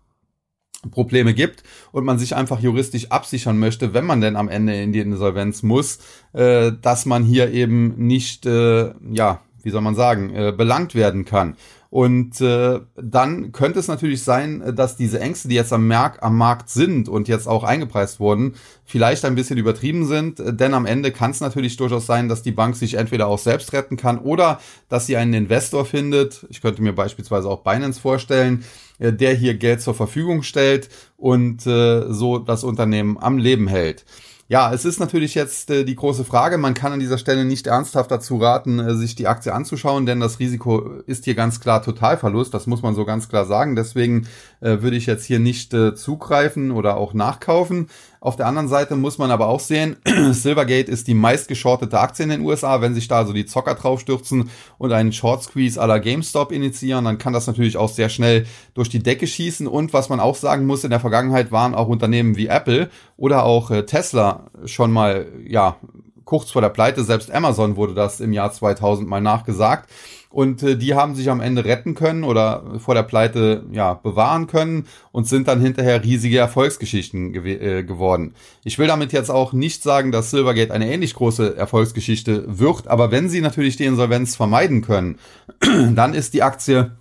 Probleme 0.91 1.35
gibt 1.35 1.62
und 1.93 2.05
man 2.05 2.19
sich 2.19 2.35
einfach 2.35 2.61
juristisch 2.61 3.11
absichern 3.11 3.59
möchte, 3.59 3.95
wenn 3.95 4.05
man 4.05 4.21
denn 4.21 4.37
am 4.37 4.49
Ende 4.49 4.75
in 4.75 4.93
die 4.93 5.01
Insolvenz 5.01 5.62
muss, 5.62 5.99
äh, 6.33 6.73
dass 6.81 7.07
man 7.07 7.25
hier 7.25 7.51
eben 7.53 7.95
nicht, 8.07 8.47
äh, 8.47 8.93
ja, 9.12 9.41
wie 9.62 9.71
soll 9.71 9.81
man 9.81 9.95
sagen, 9.95 10.35
äh, 10.35 10.53
belangt 10.57 10.95
werden 10.95 11.25
kann. 11.25 11.57
Und 11.92 12.40
äh, 12.40 12.80
dann 12.96 13.52
könnte 13.52 13.78
es 13.78 13.87
natürlich 13.87 14.22
sein, 14.22 14.62
äh, 14.62 14.72
dass 14.72 14.96
diese 14.96 15.20
Ängste, 15.20 15.49
die 15.49 15.56
jetzt 15.56 15.75
am, 15.75 15.87
Markt, 15.87 16.22
am 16.22 16.38
Markt 16.38 16.70
sind 16.70 17.06
und 17.06 17.28
jetzt 17.28 17.46
auch 17.46 17.64
eingepreist 17.64 18.18
wurden, 18.18 18.54
vielleicht 18.87 19.26
ein 19.26 19.34
bisschen 19.34 19.58
übertrieben 19.58 20.06
sind. 20.06 20.40
Äh, 20.40 20.54
denn 20.54 20.72
am 20.72 20.87
Ende 20.87 21.12
kann 21.12 21.32
es 21.32 21.42
natürlich 21.42 21.76
durchaus 21.76 22.06
sein, 22.06 22.30
dass 22.30 22.40
die 22.40 22.50
Bank 22.50 22.76
sich 22.76 22.94
entweder 22.94 23.26
auch 23.26 23.38
selbst 23.38 23.75
retten 23.75 23.99
kann 23.99 24.16
oder 24.16 24.58
dass 24.88 25.04
sie 25.04 25.18
einen 25.18 25.34
Investor 25.34 25.84
findet. 25.84 26.46
Ich 26.49 26.62
könnte 26.62 26.80
mir 26.80 26.94
beispielsweise 26.94 27.46
auch 27.46 27.62
Binance 27.62 28.00
vorstellen, 28.00 28.64
äh, 28.99 29.12
der 29.12 29.34
hier 29.34 29.52
Geld 29.52 29.82
zur 29.82 29.92
Verfügung 29.94 30.42
stellt 30.44 30.88
und 31.18 31.66
äh, 31.66 32.11
so 32.11 32.38
das 32.38 32.64
Unternehmen 32.64 33.18
am 33.18 33.37
Leben 33.37 33.68
hält. 33.68 34.06
Ja, 34.52 34.71
es 34.71 34.85
ist 34.85 35.00
natürlich 35.00 35.35
jetzt 35.35 35.71
äh, 35.71 35.82
die 35.82 35.94
große 35.97 36.26
Frage. 36.26 36.59
Man 36.59 36.75
kann 36.75 36.92
an 36.92 37.00
dieser 37.00 37.16
Stelle 37.16 37.47
nicht 37.47 37.66
ernsthaft 37.68 38.11
dazu 38.11 38.37
raten, 38.37 38.80
äh, 38.80 38.94
sich 38.94 39.14
die 39.14 39.26
Aktie 39.26 39.54
anzuschauen, 39.54 40.04
denn 40.04 40.21
das 40.21 40.40
Risiko 40.40 41.00
ist 41.06 41.25
hier 41.25 41.35
ganz 41.35 41.59
klar 41.59 41.82
Totalverlust. 41.82 42.52
Das 42.52 42.66
muss 42.66 42.82
man 42.82 42.94
so 42.94 43.06
ganz 43.06 43.30
klar 43.30 43.47
sagen. 43.47 43.76
Deswegen 43.76 44.26
äh, 44.61 44.82
würde 44.82 44.99
ich 44.99 45.06
jetzt 45.06 45.25
hier 45.25 45.38
nicht 45.38 45.73
äh, 45.73 45.94
zugreifen 45.94 46.71
oder 46.71 46.99
auch 46.99 47.14
nachkaufen. 47.14 47.88
Auf 48.23 48.37
der 48.37 48.47
anderen 48.47 48.69
Seite 48.69 48.95
muss 48.95 49.19
man 49.19 49.33
aber 49.33 49.49
auch 49.49 49.59
sehen, 49.59 49.97
Silvergate 50.31 50.88
ist 50.88 51.09
die 51.09 51.14
meistgeschortete 51.14 51.99
Aktie 51.99 52.23
in 52.23 52.31
den 52.31 52.43
USA. 52.43 52.81
Wenn 52.81 52.95
sich 52.95 53.09
da 53.09 53.17
also 53.17 53.33
die 53.33 53.47
Zocker 53.47 53.75
draufstürzen 53.75 54.49
und 54.79 54.93
einen 54.93 55.12
Short 55.12 55.43
Squeeze 55.43 55.85
la 55.85 55.99
GameStop 55.99 56.52
initiieren, 56.52 57.05
dann 57.05 57.19
kann 57.19 57.33
das 57.33 57.49
natürlich 57.49 57.76
auch 57.76 57.88
sehr 57.88 58.09
schnell 58.09 58.47
durch 58.75 58.88
die 58.88 59.02
Decke 59.02 59.26
schießen. 59.26 59.67
Und 59.67 59.93
was 59.93 60.09
man 60.09 60.21
auch 60.21 60.37
sagen 60.37 60.67
muss, 60.67 60.85
in 60.85 60.91
der 60.91 61.00
Vergangenheit 61.00 61.50
waren 61.50 61.75
auch 61.75 61.88
Unternehmen 61.88 62.37
wie 62.37 62.47
Apple 62.47 62.91
oder 63.17 63.43
auch 63.43 63.73
äh, 63.73 63.87
Tesla 63.87 64.47
schon 64.67 64.93
mal, 64.93 65.26
ja, 65.45 65.79
kurz 66.25 66.52
vor 66.52 66.62
der 66.62 66.69
Pleite. 66.69 67.02
Selbst 67.02 67.29
Amazon 67.29 67.75
wurde 67.75 67.95
das 67.95 68.21
im 68.21 68.33
Jahr 68.33 68.52
2000 68.52 69.09
mal 69.09 69.21
nachgesagt. 69.21 69.91
Und 70.33 70.62
äh, 70.62 70.77
die 70.77 70.95
haben 70.95 71.15
sich 71.15 71.31
am 71.31 71.41
Ende 71.41 71.65
retten 71.65 71.95
können 71.95 72.25
oder 72.25 72.65
vor 72.79 72.95
der 72.95 73.03
Pleite 73.03 73.65
ja 73.71 73.95
bewahren 73.95 74.47
können 74.47 74.87
und 75.12 75.29
sind 75.29 75.47
dann 75.47 75.61
hinterher 75.61 76.03
riesige 76.03 76.39
Erfolgsgeschichten 76.39 77.33
gew 77.33 77.47
äh, 77.47 77.85
geworden. 77.85 78.35
Ich 78.65 78.79
will 78.79 78.87
damit 78.87 79.12
jetzt 79.12 79.31
auch 79.31 79.53
nicht 79.53 79.83
sagen, 79.83 80.11
dass 80.11 80.31
Silvergate 80.31 80.73
eine 80.73 80.91
ähnlich 80.91 81.15
große 81.15 81.55
Erfolgsgeschichte 81.57 82.45
wird, 82.47 82.89
aber 82.89 83.11
wenn 83.11 83.29
sie 83.29 83.43
natürlich 83.43 83.77
die 83.77 83.85
Insolvenz 83.85 84.35
vermeiden 84.35 84.81
können, 84.81 85.19
dann 85.61 86.15
ist 86.15 86.33
die 86.33 86.43
Aktie 86.43 86.93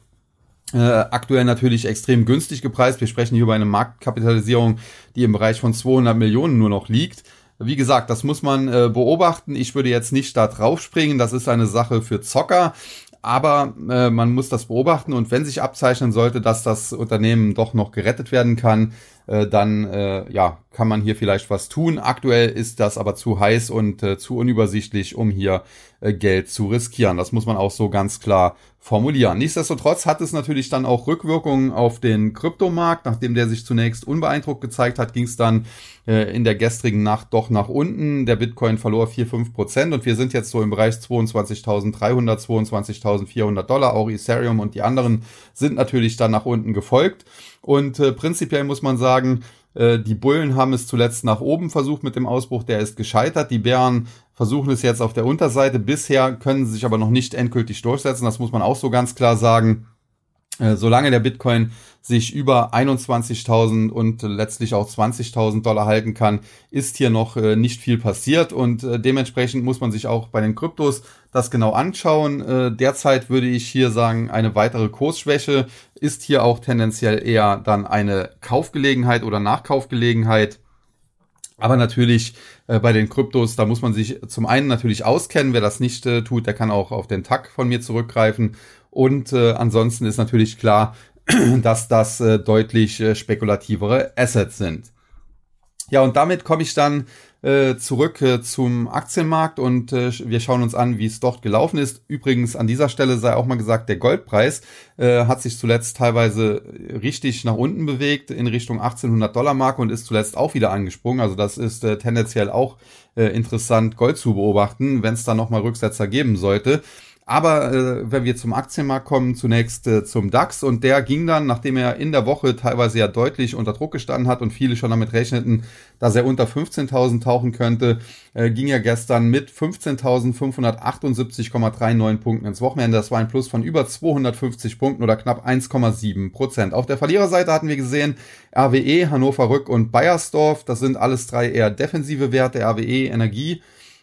äh, 0.74 0.78
aktuell 0.78 1.46
natürlich 1.46 1.86
extrem 1.86 2.26
günstig 2.26 2.62
gepreist. 2.62 3.00
Wir 3.00 3.08
sprechen 3.08 3.36
hier 3.36 3.44
über 3.44 3.54
eine 3.54 3.66
Marktkapitalisierung, 3.66 4.78
die 5.16 5.24
im 5.24 5.32
Bereich 5.32 5.60
von 5.60 5.74
200 5.74 6.18
Millionen 6.18 6.58
nur 6.58 6.70
noch 6.70 6.90
liegt. 6.90 7.24
Wie 7.60 7.76
gesagt, 7.76 8.10
das 8.10 8.24
muss 8.24 8.42
man 8.42 8.68
äh, 8.68 8.90
beobachten. 8.92 9.56
Ich 9.56 9.76
würde 9.76 9.90
jetzt 9.90 10.12
nicht 10.12 10.36
da 10.36 10.48
drauf 10.48 10.82
springen. 10.82 11.18
Das 11.18 11.32
ist 11.32 11.48
eine 11.48 11.68
Sache 11.68 12.02
für 12.02 12.22
Zocker 12.22 12.74
aber 13.22 13.74
äh, 13.90 14.10
man 14.10 14.34
muss 14.34 14.50
das 14.50 14.66
beobachten 14.66 15.14
und 15.14 15.32
wenn 15.32 15.46
sich 15.46 15.62
abzeichnen 15.62 16.12
sollte, 16.12 16.42
dass 16.42 16.64
das 16.64 16.94
Unternehmen 16.94 17.54
doch 17.54 17.74
noch 17.74 17.92
gerettet 17.92 18.32
werden 18.32 18.56
kann, 18.56 18.94
äh, 19.32 19.48
dann 19.48 19.86
äh, 19.86 20.30
ja, 20.30 20.58
kann 20.74 20.90
man 20.90 21.02
hier 21.02 21.16
vielleicht 21.16 21.50
was 21.50 21.70
tun. 21.70 22.00
Aktuell 22.00 22.50
ist 22.50 22.82
das 22.82 22.98
aber 22.98 23.16
zu 23.16 23.40
heiß 23.40 23.70
und 23.70 24.04
äh, 24.04 24.18
zu 24.18 24.36
unübersichtlich, 24.36 25.16
um 25.16 25.32
hier 25.32 25.64
äh, 26.02 26.14
Geld 26.14 26.50
zu 26.50 26.68
riskieren. 26.68 27.16
Das 27.16 27.32
muss 27.32 27.46
man 27.46 27.56
auch 27.56 27.72
so 27.72 27.90
ganz 27.90 28.20
klar 28.20 28.58
formulieren. 28.78 29.38
Nichtsdestotrotz 29.38 30.06
hat 30.06 30.20
es 30.22 30.34
natürlich 30.34 30.68
dann 30.70 30.86
auch 30.86 31.08
Rückwirkungen 31.08 31.72
auf 31.72 32.00
den 32.00 32.34
Kryptomarkt. 32.34 33.06
Nachdem 33.06 33.36
der 33.36 33.48
sich 33.48 33.66
zunächst 33.66 34.06
unbeeindruckt 34.06 34.60
gezeigt 34.60 35.00
hat, 35.00 35.14
ging 35.14 35.24
es 35.24 35.38
dann 35.38 35.66
äh, 36.08 36.36
in 36.36 36.44
der 36.44 36.56
gestrigen 36.56 37.04
Nacht 37.04 37.28
doch 37.32 37.50
nach 37.50 37.70
unten. 37.70 38.26
Der 38.26 38.36
Bitcoin 38.36 38.78
verlor 38.80 39.08
4-5 39.08 39.54
Prozent 39.54 39.94
und 39.94 40.06
wir 40.06 40.16
sind 40.16 40.34
jetzt 40.34 40.50
so 40.50 40.62
im 40.62 40.72
Bereich 40.72 40.96
22.300, 40.96 41.94
22.400 41.94 43.64
Dollar. 43.64 43.94
Auch 43.94 44.10
Ethereum 44.10 44.60
und 44.60 44.76
die 44.76 44.82
anderen 44.82 45.22
sind 45.54 45.76
natürlich 45.76 46.18
dann 46.18 46.32
nach 46.32 46.46
unten 46.46 46.74
gefolgt. 46.74 47.24
Und 47.62 48.00
äh, 48.00 48.12
prinzipiell 48.12 48.64
muss 48.64 48.82
man 48.82 48.98
sagen, 48.98 49.44
äh, 49.74 50.00
die 50.00 50.16
Bullen 50.16 50.56
haben 50.56 50.74
es 50.74 50.88
zuletzt 50.88 51.24
nach 51.24 51.42
oben 51.42 51.70
versucht 51.70 52.04
mit 52.04 52.16
dem 52.16 52.28
Ausbruch, 52.28 52.64
der 52.64 52.80
ist 52.80 52.96
gescheitert. 52.98 53.52
Die 53.52 53.60
Bären 53.60 54.08
versuchen 54.34 54.72
es 54.72 54.82
jetzt 54.82 55.02
auf 55.02 55.14
der 55.14 55.26
Unterseite. 55.26 55.80
Bisher 55.80 56.34
können 56.34 56.66
sie 56.66 56.74
sich 56.74 56.86
aber 56.86 56.98
noch 56.98 57.10
nicht 57.10 57.34
endgültig 57.34 57.82
durchsetzen. 57.82 58.26
Das 58.26 58.40
muss 58.40 58.52
man 58.52 58.62
auch 58.62 58.76
so 58.76 58.90
ganz 58.90 59.16
klar 59.16 59.38
sagen. 59.38 59.88
Äh, 60.62 60.76
solange 60.76 61.10
der 61.10 61.20
Bitcoin 61.20 61.72
sich 62.02 62.34
über 62.34 62.74
21.000 62.74 63.90
und 63.90 64.22
letztlich 64.22 64.76
auch 64.76 64.88
20.000 64.88 65.64
Dollar 65.64 65.88
halten 65.88 66.14
kann, 66.14 66.42
ist 66.70 66.98
hier 66.98 67.10
noch 67.10 67.36
äh, 67.36 67.56
nicht 67.56 67.82
viel 67.82 67.98
passiert 67.98 68.54
und 68.54 68.84
äh, 68.84 69.00
dementsprechend 69.00 69.64
muss 69.64 69.82
man 69.82 69.92
sich 69.92 70.06
auch 70.06 70.28
bei 70.28 70.40
den 70.40 70.54
Kryptos 70.54 71.02
das 71.32 71.50
genau 71.50 71.72
anschauen. 71.72 72.76
Derzeit 72.76 73.30
würde 73.30 73.48
ich 73.48 73.66
hier 73.66 73.90
sagen, 73.90 74.30
eine 74.30 74.54
weitere 74.54 74.90
Kursschwäche 74.90 75.68
ist 75.96 76.24
hier 76.24 76.44
auch 76.44 76.60
tendenziell 76.60 77.26
eher 77.26 77.56
dann 77.56 77.88
eine 77.88 78.32
Kaufgelegenheit 78.42 79.24
oder 79.24 79.40
Nachkaufgelegenheit. 79.40 80.60
Aber 81.62 81.78
natürlich 81.78 82.34
äh, 82.68 82.80
bei 82.80 82.92
den 82.92 83.08
Kryptos, 83.08 83.56
da 83.56 83.66
muss 83.66 83.82
man 83.82 83.94
sich 83.94 84.20
zum 84.28 84.48
einen 84.48 84.68
natürlich 84.68 85.06
auskennen. 85.06 85.54
Wer 85.54 85.62
das 85.62 85.80
nicht 85.80 86.06
äh, 86.08 86.24
tut, 86.24 86.48
der 86.48 86.56
kann 86.56 86.72
auch 86.72 86.92
auf 86.92 87.08
den 87.08 87.24
Tag 87.24 87.52
von 87.52 87.70
mir 87.70 87.82
zurückgreifen. 87.82 88.56
Und 88.92 89.34
äh, 89.34 89.54
ansonsten 89.54 90.06
ist 90.06 90.18
natürlich 90.18 90.60
klar, 90.60 90.96
dass 91.64 91.88
das 91.88 92.20
äh, 92.20 92.38
deutlich 92.38 93.00
äh, 93.00 93.16
spekulativere 93.16 94.14
Assets 94.16 94.58
sind. 94.58 94.92
Ja, 95.90 96.02
und 96.02 96.16
damit 96.16 96.44
komme 96.44 96.62
ich 96.62 96.74
dann 96.74 97.06
äh, 97.42 97.76
zurück 97.76 98.22
äh, 98.22 98.42
zum 98.42 98.88
Aktienmarkt 98.88 99.60
und 99.60 99.92
äh, 99.92 100.12
wir 100.30 100.40
schauen 100.40 100.62
uns 100.62 100.76
an, 100.76 101.00
wie 101.00 101.08
es 101.08 101.20
dort 101.20 101.42
gelaufen 101.42 101.80
ist. 101.80 102.04
Übrigens 102.08 102.56
an 102.56 102.68
dieser 102.68 102.88
Stelle 102.88 103.18
sei 103.18 103.36
auch 103.36 103.46
mal 103.46 103.58
gesagt, 103.58 103.90
der 103.90 103.98
Goldpreis 103.98 104.62
äh, 104.98 105.26
hat 105.26 105.42
sich 105.42 105.58
zuletzt 105.58 105.98
teilweise 105.98 106.64
richtig 107.02 107.44
nach 107.44 107.56
unten 107.56 107.86
bewegt 107.86 108.32
in 108.32 108.48
Richtung 108.48 108.80
1800 108.80 109.36
Dollar 109.36 109.54
Marke 109.54 109.82
und 109.82 109.92
ist 109.92 110.06
zuletzt 110.06 110.38
auch 110.38 110.54
wieder 110.54 110.72
angesprungen. 110.72 111.20
Also 111.20 111.36
das 111.36 111.58
ist 111.58 111.84
äh, 111.84 111.98
tendenziell 111.98 112.50
auch 112.50 112.78
äh, 113.16 113.26
interessant, 113.26 113.98
Gold 113.98 114.18
zu 114.18 114.36
beobachten, 114.36 115.04
wenn 115.04 115.16
es 115.16 115.24
da 115.24 115.34
nochmal 115.34 115.62
Rücksetzer 115.62 116.08
geben 116.08 116.38
sollte. 116.38 116.84
Aber 117.26 117.72
äh, 117.72 118.12
wenn 118.12 118.24
wir 118.24 118.36
zum 118.36 118.52
Aktienmarkt 118.52 119.06
kommen, 119.06 119.36
zunächst 119.36 119.86
äh, 119.88 120.04
zum 120.04 120.32
DAX 120.32 120.64
und 120.64 120.84
der 120.84 121.04
ging 121.04 121.28
dann, 121.28 121.46
nachdem 121.46 121.78
er 121.78 121.98
in 121.98 122.12
der 122.12 122.26
Woche 122.26 122.56
teilweise 122.56 122.98
ja 123.00 123.08
deutlich 123.08 123.54
unter 123.56 123.74
Druck 123.74 123.92
gestanden 123.92 124.28
hat 124.28 124.42
und 124.42 124.50
viele 124.52 124.76
schon 124.76 124.90
damit 124.90 125.14
rechneten, 125.14 125.62
dass 126.00 126.16
er 126.16 126.26
unter 126.26 126.46
15.000 126.46 127.22
tauchen 127.22 127.52
könnte, 127.52 128.00
äh, 128.34 128.50
ging 128.50 128.66
er 128.68 128.80
gestern 128.80 129.30
mit 129.30 129.52
15.578,39 129.52 132.18
Punkten 132.18 132.48
ins 132.48 132.60
Wochenende. 132.60 132.98
Das 132.98 133.12
war 133.12 133.20
ein 133.20 133.28
Plus 133.28 133.48
von 133.48 133.62
über 133.64 133.88
250 133.88 134.80
Punkten 134.80 135.04
oder 135.04 135.16
knapp 135.16 135.48
1,7 135.48 136.32
Prozent. 136.32 136.74
Auf 136.74 136.88
der 136.88 136.98
Verliererseite 136.98 137.54
hatten 137.54 137.68
wir 137.68 137.78
gesehen 137.78 138.16
RWE, 138.54 139.12
Hannover 139.12 139.50
Rück 139.50 139.70
und 139.70 139.92
Bayersdorf. 139.92 140.64
Das 140.66 140.80
sind 140.80 140.98
alles 140.98 141.28
drei 141.28 141.52
eher 141.52 141.70
defensive 141.70 142.32
Werte. 142.32 142.64
RWE, 142.64 143.06
Energie 143.06 143.62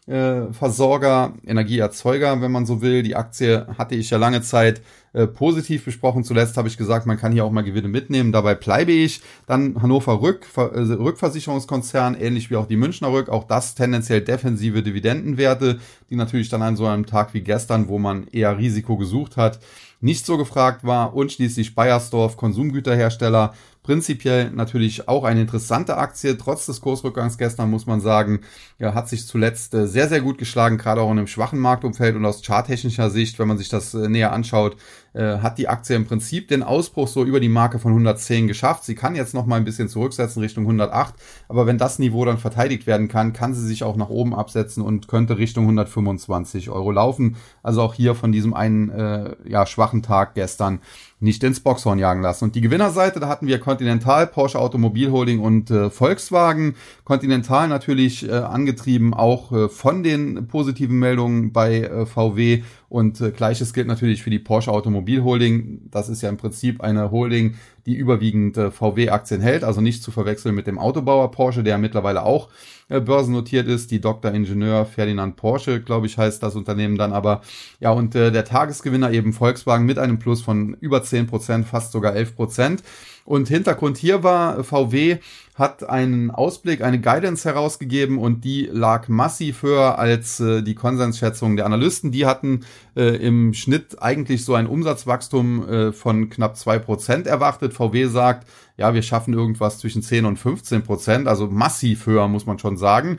äh, 0.09 0.53
Versorger, 0.53 1.35
Energieerzeuger, 1.47 2.41
wenn 2.41 2.50
man 2.50 2.67
so 2.67 2.81
will. 2.81 3.03
Die 3.03 3.15
Aktie 3.15 3.67
hatte 3.77 3.95
ich 3.95 4.11
ja 4.11 4.19
lange 4.19 4.43
Zeit 4.43 4.81
äh, 5.12 5.27
positiv 5.27 5.85
besprochen. 5.85 6.25
Zuletzt 6.25 6.57
habe 6.57 6.69
ich 6.69 6.79
gesagt, 6.79 7.07
man 7.07 7.19
kann 7.19 7.33
hier 7.33 7.45
auch 7.45 7.50
mal 7.50 7.62
Gewinne 7.62 7.88
mitnehmen. 7.88 8.33
Dabei 8.33 8.55
bleibe 8.55 8.93
ich. 8.93 9.21
Dann 9.47 9.81
Hannover 9.83 10.23
Rück, 10.23 10.47
äh, 10.57 10.61
Rückversicherungskonzern, 10.61 12.15
ähnlich 12.15 12.50
wie 12.50 12.57
auch 12.57 12.67
die 12.67 12.77
Münchner 12.77 13.12
Rück. 13.12 13.29
Auch 13.29 13.45
das 13.45 13.75
tendenziell 13.75 14.23
defensive 14.23 14.83
Dividendenwerte, 14.83 15.79
die 16.09 16.17
natürlich 16.17 16.49
dann 16.49 16.62
an 16.62 16.77
so 16.77 16.87
einem 16.87 17.07
Tag 17.07 17.35
wie 17.35 17.43
gestern, 17.43 17.88
wo 17.88 17.99
man 17.99 18.29
eher 18.29 18.57
Risiko 18.57 18.97
gesucht 18.97 19.37
hat, 19.37 19.61
nicht 20.00 20.25
so 20.25 20.38
gefragt 20.38 20.85
war. 20.85 21.15
Und 21.15 21.33
schließlich 21.33 21.75
Bayersdorf, 21.75 22.37
Konsumgüterhersteller, 22.37 23.53
Prinzipiell 23.88 24.50
natürlich 24.50 25.09
auch 25.09 25.25
eine 25.25 25.40
interessante 25.40 25.97
Aktie. 25.97 26.37
Trotz 26.37 26.66
des 26.66 26.83
Kursrückgangs 26.83 27.38
gestern 27.38 27.71
muss 27.71 27.87
man 27.87 28.02
sagen, 28.02 28.40
ja, 28.78 28.92
hat 28.92 29.09
sich 29.09 29.26
zuletzt 29.26 29.73
äh, 29.73 29.87
sehr, 29.87 30.11
sehr 30.11 30.21
gut 30.21 30.37
geschlagen, 30.37 30.76
gerade 30.76 31.00
auch 31.00 31.11
in 31.11 31.16
einem 31.16 31.26
schwachen 31.26 31.59
Marktumfeld 31.59 32.14
und 32.14 32.26
aus 32.26 32.42
charttechnischer 32.42 33.09
Sicht, 33.09 33.38
wenn 33.38 33.49
man 33.49 33.57
sich 33.57 33.71
das 33.71 33.95
äh, 33.95 34.11
näher 34.11 34.33
anschaut, 34.33 34.76
äh, 35.14 35.38
hat 35.38 35.57
die 35.57 35.68
Aktie 35.68 35.97
im 35.97 36.04
Prinzip 36.04 36.49
den 36.49 36.62
Ausbruch 36.62 37.09
so 37.09 37.25
über 37.25 37.40
die 37.40 37.49
Marke 37.49 37.78
von 37.78 37.92
110 37.92 38.47
geschafft. 38.47 38.85
Sie 38.85 38.95
kann 38.95 39.16
jetzt 39.16 39.33
noch 39.33 39.47
mal 39.47 39.57
ein 39.57 39.64
bisschen 39.64 39.88
zurücksetzen 39.88 40.42
Richtung 40.42 40.64
108, 40.64 41.14
aber 41.49 41.66
wenn 41.66 41.78
das 41.78 41.99
Niveau 41.99 42.26
dann 42.26 42.37
verteidigt 42.37 42.87
werden 42.87 43.09
kann, 43.09 43.33
kann 43.33 43.54
sie 43.54 43.66
sich 43.66 43.85
auch 43.85 43.97
nach 43.97 44.11
oben 44.11 44.35
absetzen 44.35 44.83
und 44.83 45.09
könnte 45.09 45.38
Richtung 45.38 45.64
125 45.64 46.68
Euro 46.68 46.92
laufen. 46.92 47.37
Also 47.62 47.80
auch 47.80 47.95
hier 47.95 48.14
von 48.14 48.33
diesem 48.33 48.52
einen 48.52 48.90
äh, 48.90 49.35
ja, 49.47 49.64
schwachen 49.64 50.02
Tag 50.02 50.35
gestern 50.35 50.80
nicht 51.21 51.43
ins 51.43 51.61
Boxhorn 51.61 51.99
jagen 51.99 52.23
lassen. 52.23 52.45
Und 52.45 52.55
die 52.55 52.61
Gewinnerseite, 52.61 53.21
da 53.21 53.29
hatten 53.29 53.47
wir 53.47 53.59
Continental, 53.59 54.27
Porsche 54.27 54.59
Automobil 54.59 55.11
Holding 55.11 55.41
und 55.41 55.71
äh, 55.71 55.91
Volkswagen. 55.91 56.75
Continental 57.05 57.69
natürlich 57.69 58.29
äh, 58.29 58.33
angetrieben 58.33 59.15
auch 59.15 59.53
äh, 59.53 59.69
von 59.69 60.03
den 60.03 60.47
positiven 60.47 60.99
Meldungen 60.99 61.53
bei 61.53 61.83
äh, 61.83 62.07
VW 62.07 62.63
und 62.89 63.21
äh, 63.21 63.31
gleiches 63.31 63.73
gilt 63.73 63.89
natürlich 63.89 64.23
für 64.23 64.31
die 64.31 64.39
Porsche 64.39 64.71
Automobil 64.71 65.25
Holding. 65.25 65.89
Das 65.91 66.09
ist 66.09 66.23
ja 66.23 66.29
im 66.29 66.37
Prinzip 66.37 66.81
eine 66.81 67.11
Holding, 67.11 67.57
die 67.88 67.97
überwiegend 67.97 68.59
äh, 68.59 68.71
VW-Aktien 68.71 69.40
hält, 69.40 69.64
also 69.64 69.80
nicht 69.80 70.02
zu 70.02 70.11
verwechseln 70.11 70.54
mit 70.54 70.66
dem 70.66 70.78
Autobauer 70.78 71.30
Porsche, 71.30 71.62
der 71.64 71.78
mittlerweile 71.78 72.23
auch 72.23 72.50
äh, 72.90 73.00
börsennotiert 73.00 73.66
ist. 73.66 73.90
Die 73.90 74.00
Dr. 74.00 74.30
Ingenieur 74.30 74.85
Ferdinand 74.85 75.37
Porsche, 75.37 75.80
glaube 75.80 76.07
ich, 76.07 76.18
heißt 76.18 76.42
das 76.42 76.54
Unternehmen 76.54 76.99
dann 76.99 77.14
aber. 77.14 77.40
Ja, 77.80 77.92
und 77.92 78.14
äh, 78.14 78.30
der 78.30 78.45
Tagesgewinner 78.45 79.11
eben 79.11 79.33
Volkswagen 79.33 79.87
mit 79.87 79.99
einem 79.99 80.18
Plus 80.18 80.42
von 80.42 80.75
über 80.80 81.02
10 81.02 81.28
Prozent, 81.28 81.66
fast 81.66 81.92
sogar 81.92 82.14
11 82.14 82.37
Prozent. 82.37 82.83
Und 83.25 83.49
Hintergrund 83.49 83.97
hier 83.97 84.23
war, 84.23 84.62
VW 84.64 85.18
hat 85.59 85.88
einen 85.88 86.31
Ausblick, 86.31 86.83
eine 86.83 87.00
Guidance 87.00 87.49
herausgegeben 87.49 88.19
und 88.19 88.45
die 88.45 88.69
lag 88.73 89.09
massiv 89.09 89.62
höher 89.62 89.99
als 89.99 90.38
äh, 90.38 90.62
die 90.62 90.77
Konsensschätzung 90.77 91.57
der 91.57 91.67
Analysten. 91.67 92.12
Die 92.12 92.27
hatten 92.27 92.65
äh, 92.97 93.17
im 93.17 93.53
Schnitt 93.55 94.00
eigentlich 94.00 94.45
so 94.45 94.55
ein 94.55 94.69
Umsatzwachstum 94.69 95.69
äh, 95.69 95.93
von 95.93 96.31
knapp 96.31 96.57
zwei 96.57 96.79
Prozent 96.79 97.27
erwartet. 97.27 97.75
VW 97.75 98.07
sagt, 98.07 98.47
ja, 98.77 98.95
wir 98.95 99.03
schaffen 99.03 99.35
irgendwas 99.35 99.81
zwischen 99.81 100.03
10 100.03 100.25
und 100.25 100.38
15 100.38 100.83
Prozent, 100.83 101.27
also 101.27 101.49
massiv 101.49 102.07
höher, 102.07 102.29
muss 102.29 102.47
man 102.47 102.61
schon 102.61 102.77
sagen. 102.77 103.19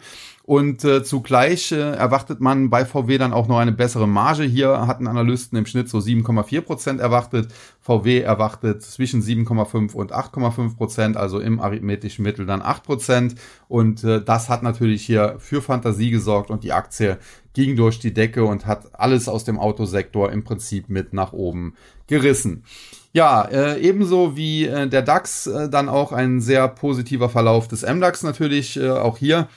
Und 0.50 0.84
äh, 0.84 1.03
zugleich 1.03 1.72
äh, 1.72 1.75
erwartet 1.75 2.39
man 2.39 2.72
bei 2.72 2.84
VW 2.84 3.20
dann 3.20 3.34
auch 3.34 3.48
noch 3.48 3.60
eine 3.60 3.72
bessere 3.72 4.08
Marge. 4.08 4.46
Hier 4.46 4.88
hatten 4.88 5.06
Analysten 5.06 5.56
im 5.60 5.68
Schnitt 5.68 5.89
so 5.89 6.00
7,4 6.00 6.62
Prozent 6.62 7.00
erwartet. 7.00 7.53
VW 7.82 8.22
erwartet 8.22 8.82
zwischen 8.82 9.22
7,5 9.22 9.94
und 9.94 10.12
8,5 10.12 10.75
Prozent, 10.75 11.18
also 11.18 11.39
im 11.39 11.60
arithmetischen 11.60 12.24
Mittel 12.24 12.48
dann 12.48 12.63
8 12.63 12.82
Prozent. 12.82 13.36
Und 13.67 14.04
äh, 14.04 14.23
das 14.23 14.50
hat 14.50 14.63
natürlich 14.63 15.06
hier 15.06 15.36
für 15.38 15.62
Fantasie 15.62 16.10
gesorgt 16.10 16.50
und 16.50 16.63
die 16.63 16.73
Aktie 16.73 17.19
ging 17.54 17.76
durch 17.76 18.00
die 18.00 18.15
Decke 18.15 18.43
und 18.43 18.65
hat 18.65 19.00
alles 19.00 19.30
aus 19.30 19.43
dem 19.43 19.60
Autosektor 19.60 20.32
im 20.32 20.43
Prinzip 20.43 20.89
mit 20.89 21.13
nach 21.13 21.32
oben 21.32 21.76
gerissen. 22.08 22.63
Ja, 23.13 23.43
äh, 23.43 23.80
ebenso 23.82 24.36
wie 24.36 24.65
äh, 24.65 24.89
der 24.89 25.04
DAX 25.04 25.45
äh, 25.45 25.69
dann 25.69 25.89
auch 25.89 26.12
ein 26.12 26.41
sehr 26.41 26.67
positiver 26.69 27.30
Verlauf 27.30 27.67
des 27.67 27.84
MDAX 27.84 28.23
natürlich. 28.23 28.78
Äh, 28.78 28.89
auch 28.89 29.19
hier 29.19 29.47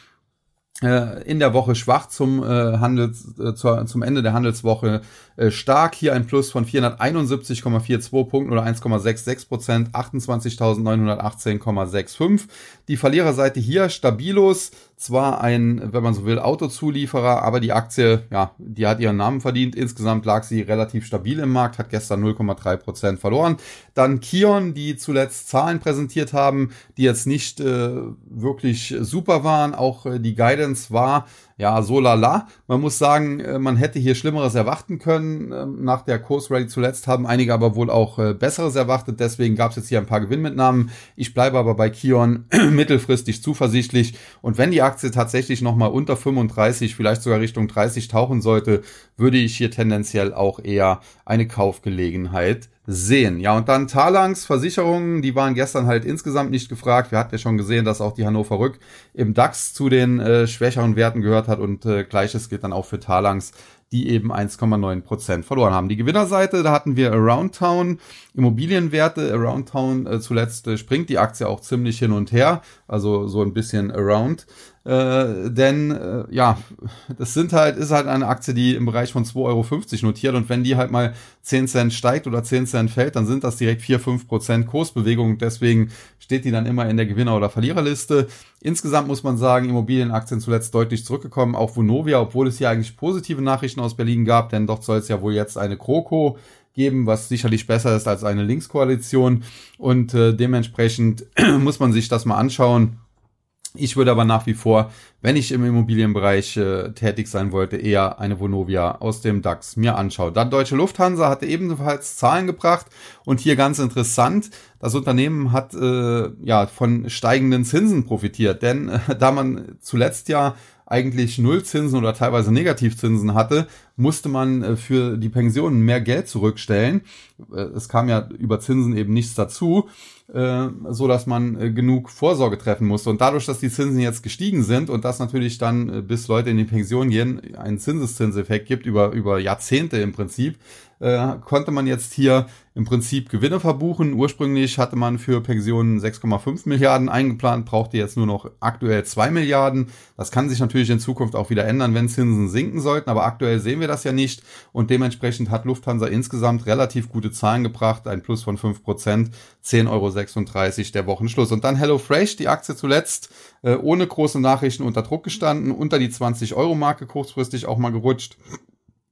in 0.82 1.38
der 1.38 1.54
Woche 1.54 1.74
schwach 1.74 2.08
zum 2.08 2.42
äh, 2.42 2.78
Handels 2.78 3.38
äh, 3.38 3.54
zur, 3.54 3.86
zum 3.86 4.02
Ende 4.02 4.22
der 4.22 4.32
Handelswoche 4.32 5.02
äh, 5.36 5.50
stark. 5.50 5.94
Hier 5.94 6.12
ein 6.12 6.26
Plus 6.26 6.50
von 6.50 6.66
471,42 6.66 8.28
Punkten 8.28 8.52
oder 8.52 8.64
1,66 8.64 9.48
Prozent 9.48 9.90
28.918,65 9.90 12.48
die 12.88 12.96
Verliererseite 12.96 13.60
hier 13.60 13.88
stabilos 13.88 14.72
zwar 15.02 15.40
ein 15.40 15.92
wenn 15.92 16.02
man 16.02 16.14
so 16.14 16.24
will 16.24 16.38
Autozulieferer 16.38 17.42
aber 17.42 17.60
die 17.60 17.72
Aktie 17.72 18.22
ja 18.30 18.52
die 18.58 18.86
hat 18.86 19.00
ihren 19.00 19.16
Namen 19.16 19.40
verdient 19.40 19.74
insgesamt 19.74 20.24
lag 20.24 20.44
sie 20.44 20.62
relativ 20.62 21.06
stabil 21.06 21.38
im 21.38 21.50
Markt 21.50 21.78
hat 21.78 21.90
gestern 21.90 22.24
0,3 22.24 22.76
Prozent 22.76 23.18
verloren 23.18 23.56
dann 23.94 24.20
Kion 24.20 24.74
die 24.74 24.96
zuletzt 24.96 25.48
Zahlen 25.48 25.80
präsentiert 25.80 26.32
haben 26.32 26.70
die 26.96 27.02
jetzt 27.02 27.26
nicht 27.26 27.60
äh, 27.60 27.90
wirklich 28.24 28.94
super 29.00 29.44
waren 29.44 29.74
auch 29.74 30.06
äh, 30.06 30.20
die 30.20 30.34
Guidance 30.34 30.92
war 30.92 31.26
ja 31.62 31.80
so 31.82 32.00
lala. 32.00 32.48
Man 32.66 32.80
muss 32.80 32.98
sagen, 32.98 33.40
äh, 33.40 33.58
man 33.58 33.76
hätte 33.76 33.98
hier 33.98 34.14
Schlimmeres 34.14 34.54
erwarten 34.54 34.98
können. 34.98 35.52
Ähm, 35.52 35.84
nach 35.84 36.02
der 36.02 36.18
Kursrally 36.18 36.66
zuletzt 36.66 37.06
haben 37.06 37.26
einige 37.26 37.54
aber 37.54 37.76
wohl 37.76 37.88
auch 37.88 38.18
äh, 38.18 38.34
Besseres 38.34 38.74
erwartet. 38.74 39.20
Deswegen 39.20 39.54
gab 39.54 39.70
es 39.70 39.76
jetzt 39.76 39.88
hier 39.88 39.98
ein 39.98 40.06
paar 40.06 40.20
Gewinnmitnahmen. 40.20 40.90
Ich 41.16 41.34
bleibe 41.34 41.58
aber 41.58 41.74
bei 41.74 41.88
Kion 41.88 42.46
mittelfristig 42.70 43.42
zuversichtlich. 43.42 44.14
Und 44.42 44.58
wenn 44.58 44.72
die 44.72 44.82
Aktie 44.92 45.10
tatsächlich 45.10 45.62
nochmal 45.62 45.90
unter 45.90 46.18
35, 46.18 46.94
vielleicht 46.94 47.22
sogar 47.22 47.40
Richtung 47.40 47.66
30 47.66 48.08
tauchen 48.08 48.42
sollte, 48.42 48.82
würde 49.16 49.38
ich 49.38 49.56
hier 49.56 49.70
tendenziell 49.70 50.34
auch 50.34 50.62
eher 50.62 51.00
eine 51.24 51.48
Kaufgelegenheit 51.48 52.68
sehen. 52.86 53.40
Ja, 53.40 53.56
und 53.56 53.70
dann 53.70 53.88
Talangs 53.88 54.44
Versicherungen, 54.44 55.22
die 55.22 55.34
waren 55.34 55.54
gestern 55.54 55.86
halt 55.86 56.04
insgesamt 56.04 56.50
nicht 56.50 56.68
gefragt. 56.68 57.10
Wir 57.10 57.18
hatten 57.18 57.34
ja 57.34 57.38
schon 57.38 57.56
gesehen, 57.56 57.86
dass 57.86 58.02
auch 58.02 58.12
die 58.12 58.26
Hannover 58.26 58.58
Rück 58.58 58.80
im 59.14 59.32
DAX 59.32 59.72
zu 59.72 59.88
den 59.88 60.20
äh, 60.20 60.46
schwächeren 60.46 60.94
Werten 60.94 61.22
gehört 61.22 61.48
hat 61.48 61.58
und 61.58 61.86
äh, 61.86 62.04
gleiches 62.04 62.50
gilt 62.50 62.64
dann 62.64 62.74
auch 62.74 62.84
für 62.84 63.00
Talangs, 63.00 63.52
die 63.92 64.08
eben 64.08 64.32
1,9 64.32 65.02
Prozent 65.02 65.44
verloren 65.44 65.74
haben. 65.74 65.88
Die 65.88 65.96
Gewinnerseite, 65.96 66.62
da 66.62 66.72
hatten 66.72 66.96
wir 66.96 67.12
Around 67.12 67.54
Town, 67.54 67.98
Immobilienwerte. 68.34 69.32
Around 69.32 69.68
Town 69.68 70.06
äh, 70.06 70.18
zuletzt 70.18 70.66
äh, 70.66 70.78
springt 70.78 71.08
die 71.10 71.18
Aktie 71.18 71.46
auch 71.46 71.60
ziemlich 71.60 71.98
hin 71.98 72.10
und 72.10 72.32
her, 72.32 72.62
also 72.88 73.28
so 73.28 73.42
ein 73.42 73.52
bisschen 73.52 73.92
around. 73.92 74.46
Äh, 74.84 75.50
denn 75.50 75.92
äh, 75.92 76.24
ja, 76.30 76.58
das 77.16 77.34
sind 77.34 77.52
halt, 77.52 77.76
ist 77.76 77.92
halt 77.92 78.08
eine 78.08 78.26
Aktie, 78.26 78.52
die 78.52 78.74
im 78.74 78.84
Bereich 78.84 79.12
von 79.12 79.24
2,50 79.24 79.36
Euro 79.44 79.66
notiert 80.02 80.34
und 80.34 80.48
wenn 80.48 80.64
die 80.64 80.74
halt 80.74 80.90
mal 80.90 81.14
10 81.42 81.68
Cent 81.68 81.92
steigt 81.92 82.26
oder 82.26 82.42
10 82.42 82.66
Cent 82.66 82.90
fällt, 82.90 83.14
dann 83.14 83.26
sind 83.26 83.44
das 83.44 83.56
direkt 83.56 83.82
4, 83.82 84.00
5 84.00 84.26
Prozent 84.26 84.66
Kursbewegung. 84.66 85.38
Deswegen 85.38 85.92
steht 86.18 86.44
die 86.44 86.50
dann 86.50 86.66
immer 86.66 86.88
in 86.88 86.96
der 86.96 87.06
Gewinner- 87.06 87.36
oder 87.36 87.48
Verliererliste. 87.48 88.26
Insgesamt 88.60 89.06
muss 89.06 89.22
man 89.22 89.36
sagen, 89.36 89.68
Immobilienaktien 89.68 90.40
zuletzt 90.40 90.74
deutlich 90.74 91.04
zurückgekommen. 91.04 91.54
Auch 91.54 91.76
Vonovia, 91.76 92.20
obwohl 92.20 92.48
es 92.48 92.58
hier 92.58 92.70
eigentlich 92.70 92.96
positive 92.96 93.40
Nachrichten 93.40 93.80
aus 93.80 93.96
Berlin 93.96 94.24
gab, 94.24 94.50
denn 94.50 94.66
dort 94.66 94.82
soll 94.82 94.98
es 94.98 95.06
ja 95.06 95.20
wohl 95.20 95.34
jetzt 95.34 95.58
eine 95.58 95.76
Kroko 95.76 96.38
geben, 96.74 97.06
was 97.06 97.28
sicherlich 97.28 97.68
besser 97.68 97.94
ist 97.94 98.08
als 98.08 98.24
eine 98.24 98.42
Linkskoalition. 98.42 99.44
Und 99.78 100.12
äh, 100.14 100.34
dementsprechend 100.34 101.26
muss 101.60 101.78
man 101.78 101.92
sich 101.92 102.08
das 102.08 102.24
mal 102.24 102.36
anschauen 102.36 102.98
ich 103.74 103.96
würde 103.96 104.10
aber 104.10 104.24
nach 104.24 104.46
wie 104.46 104.54
vor, 104.54 104.90
wenn 105.22 105.36
ich 105.36 105.50
im 105.50 105.64
Immobilienbereich 105.64 106.56
äh, 106.58 106.92
tätig 106.92 107.28
sein 107.28 107.52
wollte, 107.52 107.76
eher 107.76 108.20
eine 108.20 108.38
Vonovia 108.38 108.96
aus 108.96 109.22
dem 109.22 109.40
DAX 109.40 109.76
mir 109.76 109.96
anschauen. 109.96 110.34
Dann 110.34 110.50
Deutsche 110.50 110.76
Lufthansa 110.76 111.30
hatte 111.30 111.46
ebenfalls 111.46 112.16
Zahlen 112.16 112.46
gebracht 112.46 112.86
und 113.24 113.40
hier 113.40 113.56
ganz 113.56 113.78
interessant, 113.78 114.50
das 114.78 114.94
Unternehmen 114.94 115.52
hat 115.52 115.74
äh, 115.74 116.30
ja 116.42 116.66
von 116.66 117.08
steigenden 117.08 117.64
Zinsen 117.64 118.04
profitiert, 118.04 118.62
denn 118.62 118.90
äh, 118.90 118.98
da 119.18 119.32
man 119.32 119.76
zuletzt 119.80 120.28
ja 120.28 120.54
eigentlich 120.84 121.38
Nullzinsen 121.38 121.98
oder 121.98 122.12
teilweise 122.12 122.52
Negativzinsen 122.52 123.32
hatte, 123.32 123.66
musste 123.96 124.28
man 124.28 124.62
äh, 124.62 124.76
für 124.76 125.16
die 125.16 125.30
Pensionen 125.30 125.80
mehr 125.80 126.02
Geld 126.02 126.28
zurückstellen. 126.28 127.00
Äh, 127.54 127.62
es 127.74 127.88
kam 127.88 128.10
ja 128.10 128.28
über 128.38 128.60
Zinsen 128.60 128.94
eben 128.94 129.14
nichts 129.14 129.34
dazu, 129.34 129.88
äh, 130.32 130.68
so 130.90 131.08
dass 131.08 131.26
man 131.26 131.74
genug 131.74 132.10
Vorsorge 132.10 132.58
treffen 132.58 132.86
musste. 132.86 133.10
Und 133.10 133.20
dadurch, 133.20 133.46
dass 133.46 133.60
die 133.60 133.70
Zinsen 133.70 134.00
jetzt 134.00 134.22
gestiegen 134.22 134.62
sind 134.62 134.90
und 134.90 135.04
das 135.04 135.18
natürlich 135.18 135.58
dann 135.58 136.06
bis 136.06 136.28
Leute 136.28 136.50
in 136.50 136.56
die 136.56 136.64
Pension 136.64 137.10
gehen, 137.10 137.54
einen 137.56 137.78
Zinseszinseffekt 137.78 138.66
gibt 138.66 138.86
über, 138.86 139.12
über 139.12 139.38
Jahrzehnte 139.38 139.98
im 139.98 140.12
Prinzip, 140.12 140.56
äh, 141.02 141.36
konnte 141.44 141.72
man 141.72 141.86
jetzt 141.86 142.12
hier 142.12 142.46
im 142.74 142.84
Prinzip 142.84 143.28
Gewinne 143.28 143.60
verbuchen. 143.60 144.14
Ursprünglich 144.14 144.78
hatte 144.78 144.96
man 144.96 145.18
für 145.18 145.42
Pensionen 145.42 146.00
6,5 146.00 146.68
Milliarden 146.68 147.08
eingeplant, 147.08 147.66
brauchte 147.66 147.98
jetzt 147.98 148.16
nur 148.16 148.26
noch 148.26 148.50
aktuell 148.60 149.04
2 149.04 149.30
Milliarden. 149.30 149.88
Das 150.16 150.30
kann 150.30 150.48
sich 150.48 150.60
natürlich 150.60 150.88
in 150.90 151.00
Zukunft 151.00 151.34
auch 151.34 151.50
wieder 151.50 151.66
ändern, 151.66 151.92
wenn 151.94 152.08
Zinsen 152.08 152.48
sinken 152.48 152.80
sollten, 152.80 153.10
aber 153.10 153.24
aktuell 153.24 153.58
sehen 153.58 153.80
wir 153.80 153.88
das 153.88 154.04
ja 154.04 154.12
nicht 154.12 154.42
und 154.72 154.90
dementsprechend 154.90 155.50
hat 155.50 155.64
Lufthansa 155.64 156.06
insgesamt 156.06 156.66
relativ 156.66 157.10
gute 157.10 157.32
Zahlen 157.32 157.64
gebracht, 157.64 158.06
ein 158.06 158.22
Plus 158.22 158.44
von 158.44 158.56
5 158.56 158.82
Prozent, 158.82 159.32
10,36 159.64 159.88
Euro 159.90 160.92
der 160.94 161.06
Wochenschluss. 161.06 161.52
Und 161.52 161.64
dann 161.64 161.76
HelloFresh, 161.76 162.36
die 162.36 162.48
Aktie 162.48 162.76
zuletzt 162.76 163.28
äh, 163.62 163.74
ohne 163.74 164.06
große 164.06 164.40
Nachrichten 164.40 164.84
unter 164.84 165.02
Druck 165.02 165.24
gestanden, 165.24 165.72
unter 165.72 165.98
die 165.98 166.10
20 166.10 166.54
Euro 166.54 166.74
Marke 166.74 167.06
kurzfristig 167.06 167.66
auch 167.66 167.78
mal 167.78 167.92
gerutscht. 167.92 168.36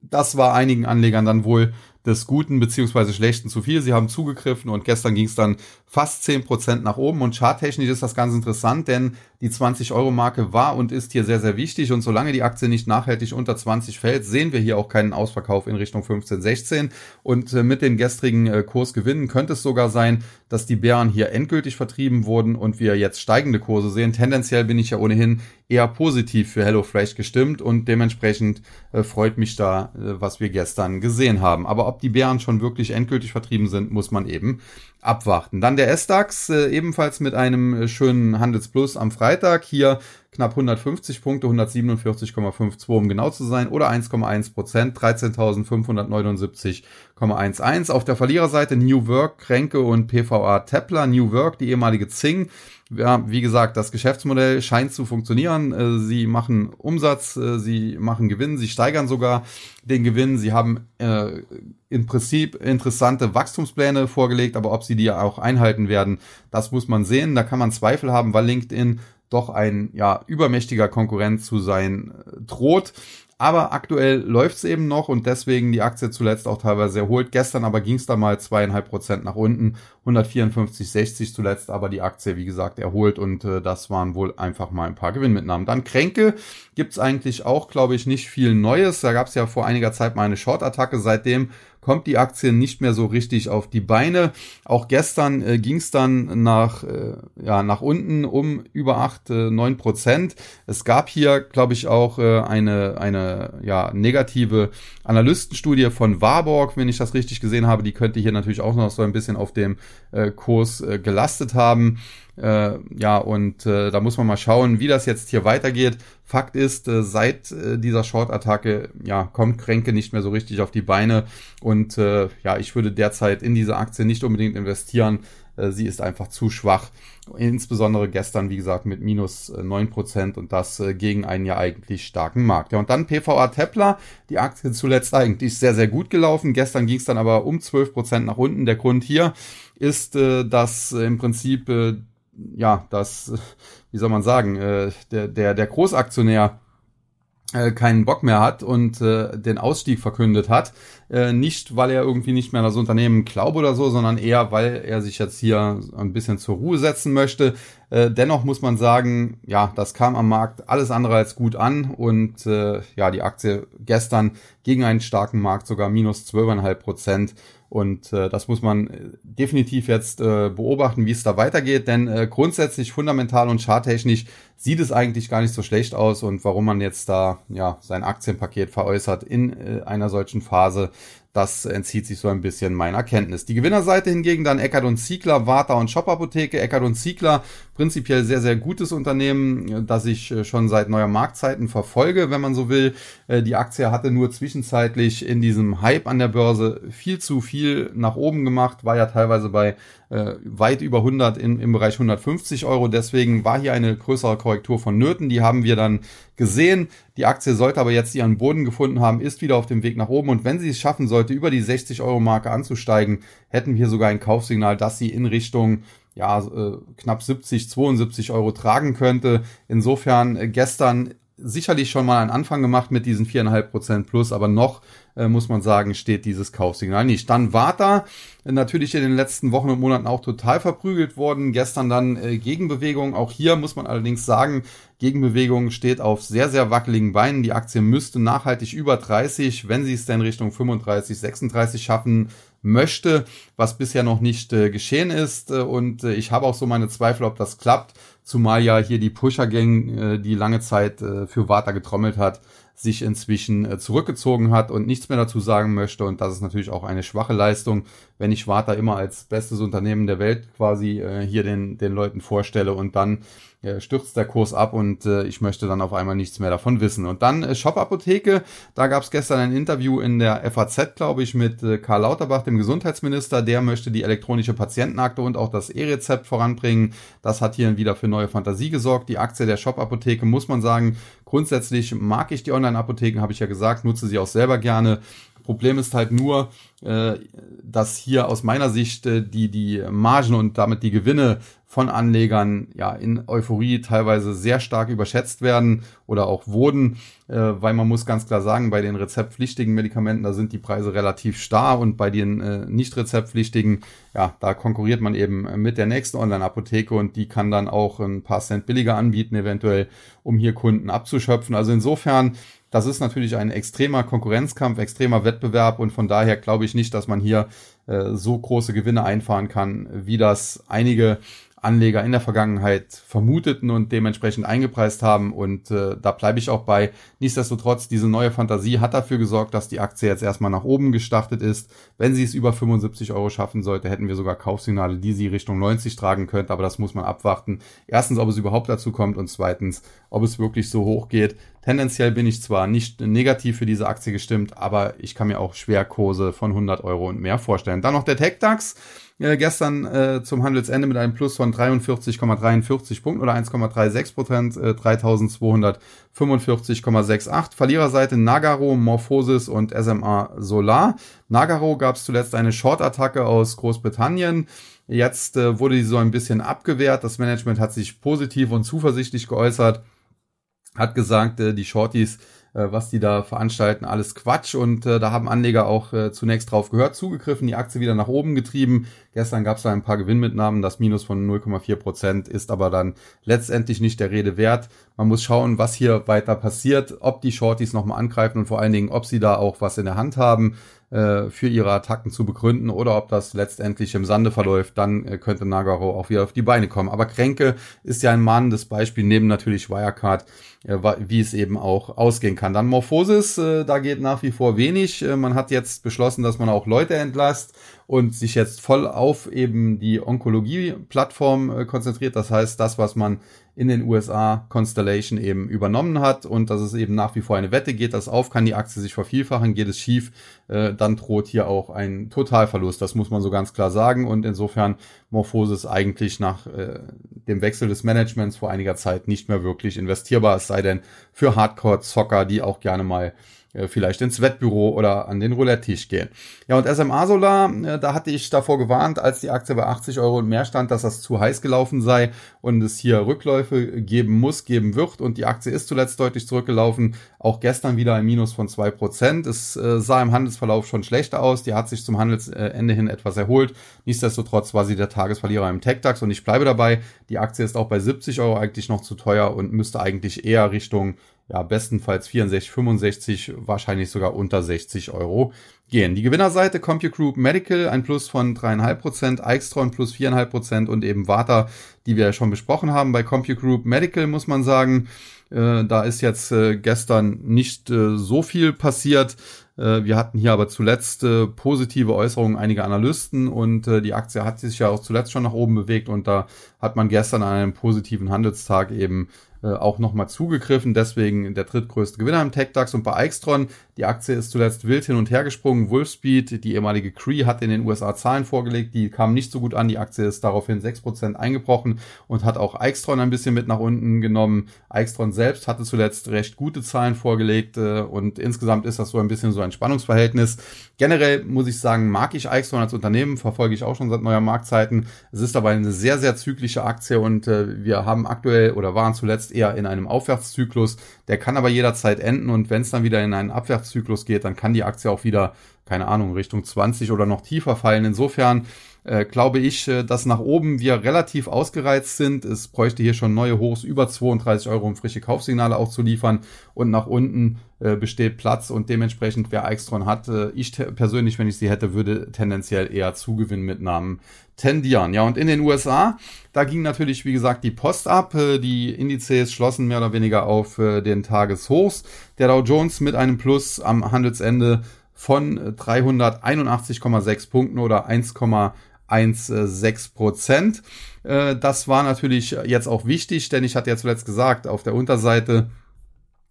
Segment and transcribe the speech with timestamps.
[0.01, 1.73] Das war einigen Anlegern dann wohl
[2.05, 3.81] des Guten beziehungsweise Schlechten zu viel.
[3.81, 7.89] Sie haben zugegriffen und gestern ging es dann fast zehn Prozent nach oben und charttechnisch
[7.89, 12.01] ist das ganz interessant, denn die 20-Euro-Marke war und ist hier sehr, sehr wichtig und
[12.01, 15.75] solange die Aktie nicht nachhaltig unter 20 fällt, sehen wir hier auch keinen Ausverkauf in
[15.75, 16.89] Richtung 15, 16
[17.23, 21.31] und äh, mit den gestrigen äh, Kursgewinnen könnte es sogar sein, dass die Bären hier
[21.31, 24.13] endgültig vertrieben wurden und wir jetzt steigende Kurse sehen.
[24.13, 29.55] Tendenziell bin ich ja ohnehin eher positiv für HelloFresh gestimmt und dementsprechend äh, freut mich
[29.55, 31.65] da, was wir gestern gesehen haben.
[31.65, 34.59] Aber ob die Bären schon wirklich endgültig vertrieben sind, muss man eben
[35.01, 35.61] abwarten.
[35.61, 39.63] Dann der S-DAX, äh, ebenfalls mit einem äh, schönen Handelsplus am Freitag.
[39.63, 39.99] Hier
[40.31, 47.91] knapp 150 Punkte, 147,52 um genau zu sein, oder 1,1 Prozent, 13.579,11.
[47.91, 51.07] Auf der Verliererseite New Work, Kränke und PVA Tepler.
[51.07, 52.49] New Work, die ehemalige Zing.
[52.93, 55.71] Ja, wie gesagt, das Geschäftsmodell scheint zu funktionieren.
[55.71, 59.43] Äh, sie machen Umsatz, äh, sie machen Gewinn, sie steigern sogar
[59.83, 60.37] den Gewinn.
[60.37, 61.41] Sie haben äh,
[61.89, 67.05] im Prinzip interessante Wachstumspläne vorgelegt, aber ob sie die auch einhalten werden, das muss man
[67.05, 67.33] sehen.
[67.33, 68.99] Da kann man Zweifel haben, weil LinkedIn
[69.31, 72.93] doch ein ja übermächtiger Konkurrent zu sein äh, droht.
[73.41, 77.31] Aber aktuell läuft's eben noch und deswegen die Aktie zuletzt auch teilweise erholt.
[77.31, 82.45] Gestern aber ging's da mal zweieinhalb Prozent nach unten, 154,60 zuletzt, aber die Aktie, wie
[82.45, 85.65] gesagt, erholt und äh, das waren wohl einfach mal ein paar Gewinnmitnahmen.
[85.65, 86.35] Dann Kränke
[86.75, 89.01] gibt's eigentlich auch, glaube ich, nicht viel Neues.
[89.01, 90.99] Da gab's ja vor einiger Zeit mal eine Short-Attacke.
[90.99, 91.49] Seitdem
[91.81, 94.31] kommt die Aktie nicht mehr so richtig auf die Beine.
[94.63, 99.51] Auch gestern äh, ging es dann nach, äh, ja, nach unten um über 8, äh,
[99.51, 100.35] 9 Prozent.
[100.67, 104.69] Es gab hier, glaube ich, auch äh, eine, eine ja, negative
[105.03, 107.83] Analystenstudie von Warburg, wenn ich das richtig gesehen habe.
[107.83, 109.77] Die könnte hier natürlich auch noch so ein bisschen auf dem
[110.11, 111.99] äh, Kurs äh, gelastet haben.
[112.37, 115.97] Äh, ja, und äh, da muss man mal schauen, wie das jetzt hier weitergeht.
[116.23, 120.71] Fakt ist, äh, seit äh, dieser Short-Attacke, ja, kommt Kränke nicht mehr so richtig auf
[120.71, 121.25] die Beine.
[121.61, 125.19] Und äh, ja, ich würde derzeit in diese Aktie nicht unbedingt investieren.
[125.57, 126.89] Äh, sie ist einfach zu schwach.
[127.37, 131.57] Insbesondere gestern, wie gesagt, mit minus äh, neun Prozent und das äh, gegen einen ja
[131.57, 132.71] eigentlich starken Markt.
[132.71, 136.53] Ja, und dann PVA Tepler, die Aktie zuletzt eigentlich sehr, sehr gut gelaufen.
[136.53, 138.65] Gestern ging es dann aber um zwölf Prozent nach unten.
[138.65, 139.33] Der Grund hier
[139.75, 141.95] ist, äh, dass äh, im Prinzip äh,
[142.55, 143.33] ja, das,
[143.91, 146.59] wie soll man sagen, äh, der, der, der Großaktionär
[147.53, 150.71] äh, keinen Bock mehr hat und äh, den Ausstieg verkündet hat.
[151.09, 154.51] Äh, nicht, weil er irgendwie nicht mehr an das Unternehmen glaube oder so, sondern eher,
[154.51, 157.55] weil er sich jetzt hier ein bisschen zur Ruhe setzen möchte.
[157.89, 161.91] Äh, dennoch muss man sagen, ja, das kam am Markt alles andere als gut an
[161.91, 164.31] und äh, ja, die Aktie gestern
[164.63, 167.35] gegen einen starken Markt sogar minus 12,5 Prozent
[167.71, 172.09] und äh, das muss man äh, definitiv jetzt äh, beobachten, wie es da weitergeht, denn
[172.09, 174.25] äh, grundsätzlich fundamental und charttechnisch
[174.57, 178.03] sieht es eigentlich gar nicht so schlecht aus und warum man jetzt da ja sein
[178.03, 180.91] Aktienpaket veräußert in äh, einer solchen Phase,
[181.31, 183.45] das entzieht sich so ein bisschen meiner Kenntnis.
[183.45, 186.59] Die Gewinnerseite hingegen dann Eckert und Ziegler, Warta und Shop Apotheke.
[186.59, 187.41] Eckert und Ziegler,
[187.81, 192.53] prinzipiell sehr, sehr gutes Unternehmen, das ich äh, schon seit neuer Marktzeiten verfolge, wenn man
[192.53, 192.93] so will.
[193.27, 197.89] Äh, die Aktie hatte nur zwischenzeitlich in diesem Hype an der Börse viel zu viel
[197.95, 199.77] nach oben gemacht, war ja teilweise bei
[200.11, 202.87] äh, weit über 100 in, im Bereich 150 Euro.
[202.87, 205.29] Deswegen war hier eine größere Korrektur von Nöten.
[205.29, 206.01] Die haben wir dann
[206.35, 206.89] gesehen.
[207.17, 210.09] Die Aktie sollte aber jetzt ihren Boden gefunden haben, ist wieder auf dem Weg nach
[210.09, 210.29] oben.
[210.29, 214.09] Und wenn sie es schaffen sollte, über die 60 Euro Marke anzusteigen, hätten wir sogar
[214.09, 215.83] ein Kaufsignal, dass sie in Richtung
[216.15, 219.43] ja, äh, knapp 70, 72 Euro tragen könnte.
[219.67, 224.81] Insofern äh, gestern sicherlich schon mal einen Anfang gemacht mit diesen 4,5% plus, aber noch
[225.15, 227.29] äh, muss man sagen, steht dieses Kaufsignal nicht.
[227.29, 228.05] Dann Warta,
[228.43, 231.51] natürlich in den letzten Wochen und Monaten auch total verprügelt worden.
[231.51, 233.15] Gestern dann äh, Gegenbewegung.
[233.15, 234.63] Auch hier muss man allerdings sagen,
[234.99, 237.43] Gegenbewegung steht auf sehr, sehr wackeligen Beinen.
[237.43, 242.29] Die Aktie müsste nachhaltig über 30, wenn sie es denn Richtung 35, 36 schaffen
[242.61, 245.51] möchte, was bisher noch nicht äh, geschehen ist.
[245.51, 247.93] Äh, und äh, ich habe auch so meine Zweifel, ob das klappt.
[248.23, 252.41] Zumal ja hier die Pusher-Gang, äh, die lange Zeit äh, für Warta getrommelt hat,
[252.75, 256.05] sich inzwischen äh, zurückgezogen hat und nichts mehr dazu sagen möchte.
[256.05, 257.85] Und das ist natürlich auch eine schwache Leistung,
[258.21, 262.21] wenn ich Warta immer als bestes Unternehmen der Welt quasi äh, hier den, den Leuten
[262.21, 263.23] vorstelle und dann
[263.63, 266.81] äh, stürzt der Kurs ab und äh, ich möchte dann auf einmal nichts mehr davon
[266.81, 267.07] wissen.
[267.07, 268.43] Und dann äh, Shop Apotheke,
[268.75, 272.43] da gab es gestern ein Interview in der FAZ, glaube ich, mit äh, Karl Lauterbach,
[272.43, 273.41] dem Gesundheitsminister.
[273.41, 276.93] Der möchte die elektronische Patientenakte und auch das E-Rezept voranbringen.
[277.23, 279.09] Das hat hier wieder für neue Fantasie gesorgt.
[279.09, 283.39] Die Aktie der Shop Apotheke muss man sagen, grundsätzlich mag ich die Online-Apotheken, habe ich
[283.39, 285.01] ja gesagt, nutze sie auch selber gerne.
[285.51, 286.49] Problem ist halt nur,
[286.81, 287.15] äh,
[287.61, 292.69] dass hier aus meiner Sicht äh, die, die Margen und damit die Gewinne von Anlegern
[292.73, 298.05] ja in Euphorie teilweise sehr stark überschätzt werden oder auch wurden, äh, weil man muss
[298.05, 302.09] ganz klar sagen, bei den rezeptpflichtigen Medikamenten, da sind die Preise relativ starr und bei
[302.09, 303.81] den äh, nicht rezeptpflichtigen,
[304.13, 308.21] ja, da konkurriert man eben mit der nächsten Online-Apotheke und die kann dann auch ein
[308.21, 309.87] paar Cent billiger anbieten, eventuell,
[310.23, 311.55] um hier Kunden abzuschöpfen.
[311.55, 312.37] Also insofern
[312.71, 317.07] das ist natürlich ein extremer Konkurrenzkampf, extremer Wettbewerb und von daher glaube ich nicht, dass
[317.07, 317.47] man hier
[317.85, 321.19] äh, so große Gewinne einfahren kann, wie das einige
[321.61, 325.31] Anleger in der Vergangenheit vermuteten und dementsprechend eingepreist haben.
[325.31, 326.91] Und äh, da bleibe ich auch bei.
[327.19, 331.41] Nichtsdestotrotz, diese neue Fantasie hat dafür gesorgt, dass die Aktie jetzt erstmal nach oben gestartet
[331.43, 331.71] ist.
[331.99, 335.59] Wenn sie es über 75 Euro schaffen sollte, hätten wir sogar Kaufsignale, die sie Richtung
[335.59, 336.51] 90 tragen könnte.
[336.51, 337.59] Aber das muss man abwarten.
[337.85, 341.35] Erstens, ob es überhaupt dazu kommt und zweitens, ob es wirklich so hoch geht.
[341.61, 345.53] Tendenziell bin ich zwar nicht negativ für diese Aktie gestimmt, aber ich kann mir auch
[345.53, 347.83] Schwerkurse von 100 Euro und mehr vorstellen.
[347.83, 348.75] Dann noch der TechDAX
[349.21, 354.71] äh, gestern äh, zum Handelsende mit einem Plus von 43,43 Punkten oder 1,36 Prozent, äh,
[354.71, 357.55] 3245,68.
[357.55, 360.97] Verliererseite Nagaro, Morphosis und SMA Solar.
[361.29, 364.47] Nagaro gab es zuletzt eine Short-Attacke aus Großbritannien.
[364.87, 367.03] Jetzt äh, wurde die so ein bisschen abgewehrt.
[367.03, 369.83] Das Management hat sich positiv und zuversichtlich geäußert,
[370.75, 372.17] hat gesagt, äh, die Shorties
[372.53, 374.55] was die da veranstalten, alles Quatsch.
[374.55, 378.07] Und äh, da haben Anleger auch äh, zunächst drauf gehört, zugegriffen, die Aktie wieder nach
[378.07, 378.87] oben getrieben.
[379.13, 382.95] Gestern gab es da ein paar Gewinnmitnahmen, das Minus von 0,4 Prozent ist aber dann
[383.23, 384.69] letztendlich nicht der Rede wert.
[384.97, 388.73] Man muss schauen, was hier weiter passiert, ob die Shorties nochmal angreifen und vor allen
[388.73, 390.57] Dingen, ob sie da auch was in der Hand haben
[390.91, 395.17] äh, für ihre Attacken zu begründen oder ob das letztendlich im Sande verläuft, dann äh,
[395.17, 396.89] könnte Nagaro auch wieder auf die Beine kommen.
[396.89, 400.25] Aber Kränke ist ja ein mahnendes Beispiel, neben natürlich Wirecard,
[400.65, 402.53] äh, wie es eben auch ausgehen kann.
[402.53, 405.01] Dann Morphosis, äh, da geht nach wie vor wenig.
[405.01, 407.53] Äh, man hat jetzt beschlossen, dass man auch Leute entlasst
[407.87, 412.15] und sich jetzt voll auf eben die Onkologie-Plattform äh, konzentriert.
[412.15, 413.19] Das heißt, das, was man
[413.55, 417.51] in den USA Constellation eben übernommen hat und dass es eben nach wie vor eine
[417.51, 420.11] Wette geht, dass auf kann die Aktie sich vervielfachen, geht es schief,
[420.47, 422.81] äh, dann droht hier auch ein Totalverlust.
[422.81, 424.75] Das muss man so ganz klar sagen und insofern
[425.09, 426.79] Morphosis eigentlich nach äh,
[427.27, 430.79] dem Wechsel des Managements vor einiger Zeit nicht mehr wirklich investierbar, es sei denn
[431.11, 433.13] für Hardcore-Zocker, die auch gerne mal
[433.67, 436.09] vielleicht ins Wettbüro oder an den Roulette-Tisch gehen.
[436.47, 439.99] Ja, und SMA Solar, äh, da hatte ich davor gewarnt, als die Aktie bei 80
[439.99, 442.11] Euro und mehr stand, dass das zu heiß gelaufen sei
[442.41, 445.01] und es hier Rückläufe geben muss, geben wird.
[445.01, 446.95] Und die Aktie ist zuletzt deutlich zurückgelaufen.
[447.19, 449.27] Auch gestern wieder ein Minus von zwei Prozent.
[449.27, 451.43] Es äh, sah im Handelsverlauf schon schlechter aus.
[451.43, 453.53] Die hat sich zum Handelsende hin etwas erholt.
[453.85, 456.01] Nichtsdestotrotz war sie der Tagesverlierer im TechDAX.
[456.01, 459.35] Und ich bleibe dabei, die Aktie ist auch bei 70 Euro eigentlich noch zu teuer
[459.35, 460.95] und müsste eigentlich eher Richtung
[461.31, 465.31] ja, bestenfalls 64, 65, wahrscheinlich sogar unter 60 Euro
[465.69, 465.95] gehen.
[465.95, 471.47] Die Gewinnerseite CompuGroup Medical, ein Plus von 3,5%, Eichstron plus 4,5% und eben Warta,
[471.85, 472.91] die wir ja schon besprochen haben.
[472.91, 474.89] Bei CompuGroup Medical muss man sagen,
[475.29, 479.15] äh, da ist jetzt äh, gestern nicht äh, so viel passiert.
[479.57, 484.25] Äh, wir hatten hier aber zuletzt äh, positive Äußerungen einiger Analysten und äh, die Aktie
[484.25, 486.27] hat sich ja auch zuletzt schon nach oben bewegt und da
[486.59, 489.07] hat man gestern an einem positiven Handelstag eben
[489.43, 494.13] äh, auch nochmal zugegriffen, deswegen der drittgrößte Gewinner im TechDAX und bei Eichstron, die Aktie
[494.13, 497.95] ist zuletzt wild hin und her gesprungen, Wolfspeed, die ehemalige Cree hat in den USA
[497.95, 502.23] Zahlen vorgelegt, die kamen nicht so gut an, die Aktie ist daraufhin 6% eingebrochen und
[502.23, 504.49] hat auch Eichstron ein bisschen mit nach unten genommen.
[504.69, 509.07] Eichstron selbst hatte zuletzt recht gute Zahlen vorgelegt äh, und insgesamt ist das so ein
[509.07, 510.37] bisschen so ein Spannungsverhältnis.
[510.77, 514.21] Generell muss ich sagen, mag ich Eichstron als Unternehmen, verfolge ich auch schon seit neuer
[514.21, 514.85] Marktzeiten.
[515.11, 518.93] Es ist aber eine sehr, sehr zyklische Aktie und äh, wir haben aktuell oder waren
[518.93, 520.77] zuletzt eher in einem Aufwärtszyklus.
[521.07, 524.35] Der kann aber jederzeit enden und wenn es dann wieder in einen Abwärtszyklus geht, dann
[524.35, 525.33] kann die Aktie auch wieder
[525.65, 527.85] keine Ahnung, Richtung 20 oder noch tiefer fallen.
[527.85, 528.45] Insofern
[528.83, 532.25] äh, glaube ich, äh, dass nach oben wir relativ ausgereizt sind.
[532.25, 536.21] Es bräuchte hier schon neue Hochs über 32 Euro, um frische Kaufsignale auch zu liefern.
[536.55, 541.27] Und nach unten äh, besteht Platz und dementsprechend, wer Extron hat, äh, ich persönlich, wenn
[541.27, 543.59] ich sie hätte, würde tendenziell eher Zugewinn mit
[544.35, 544.95] tendieren.
[544.95, 545.99] Ja, und in den USA,
[546.33, 548.15] da ging natürlich, wie gesagt, die Post ab.
[548.15, 551.83] Äh, die Indizes schlossen mehr oder weniger auf den Tageshochs.
[552.17, 554.63] Der Dow Jones mit einem Plus am Handelsende
[555.01, 560.61] von 381,6 Punkten oder 1,16 Prozent.
[561.01, 564.75] Äh, das war natürlich jetzt auch wichtig, denn ich hatte ja zuletzt gesagt, auf der
[564.75, 565.49] Unterseite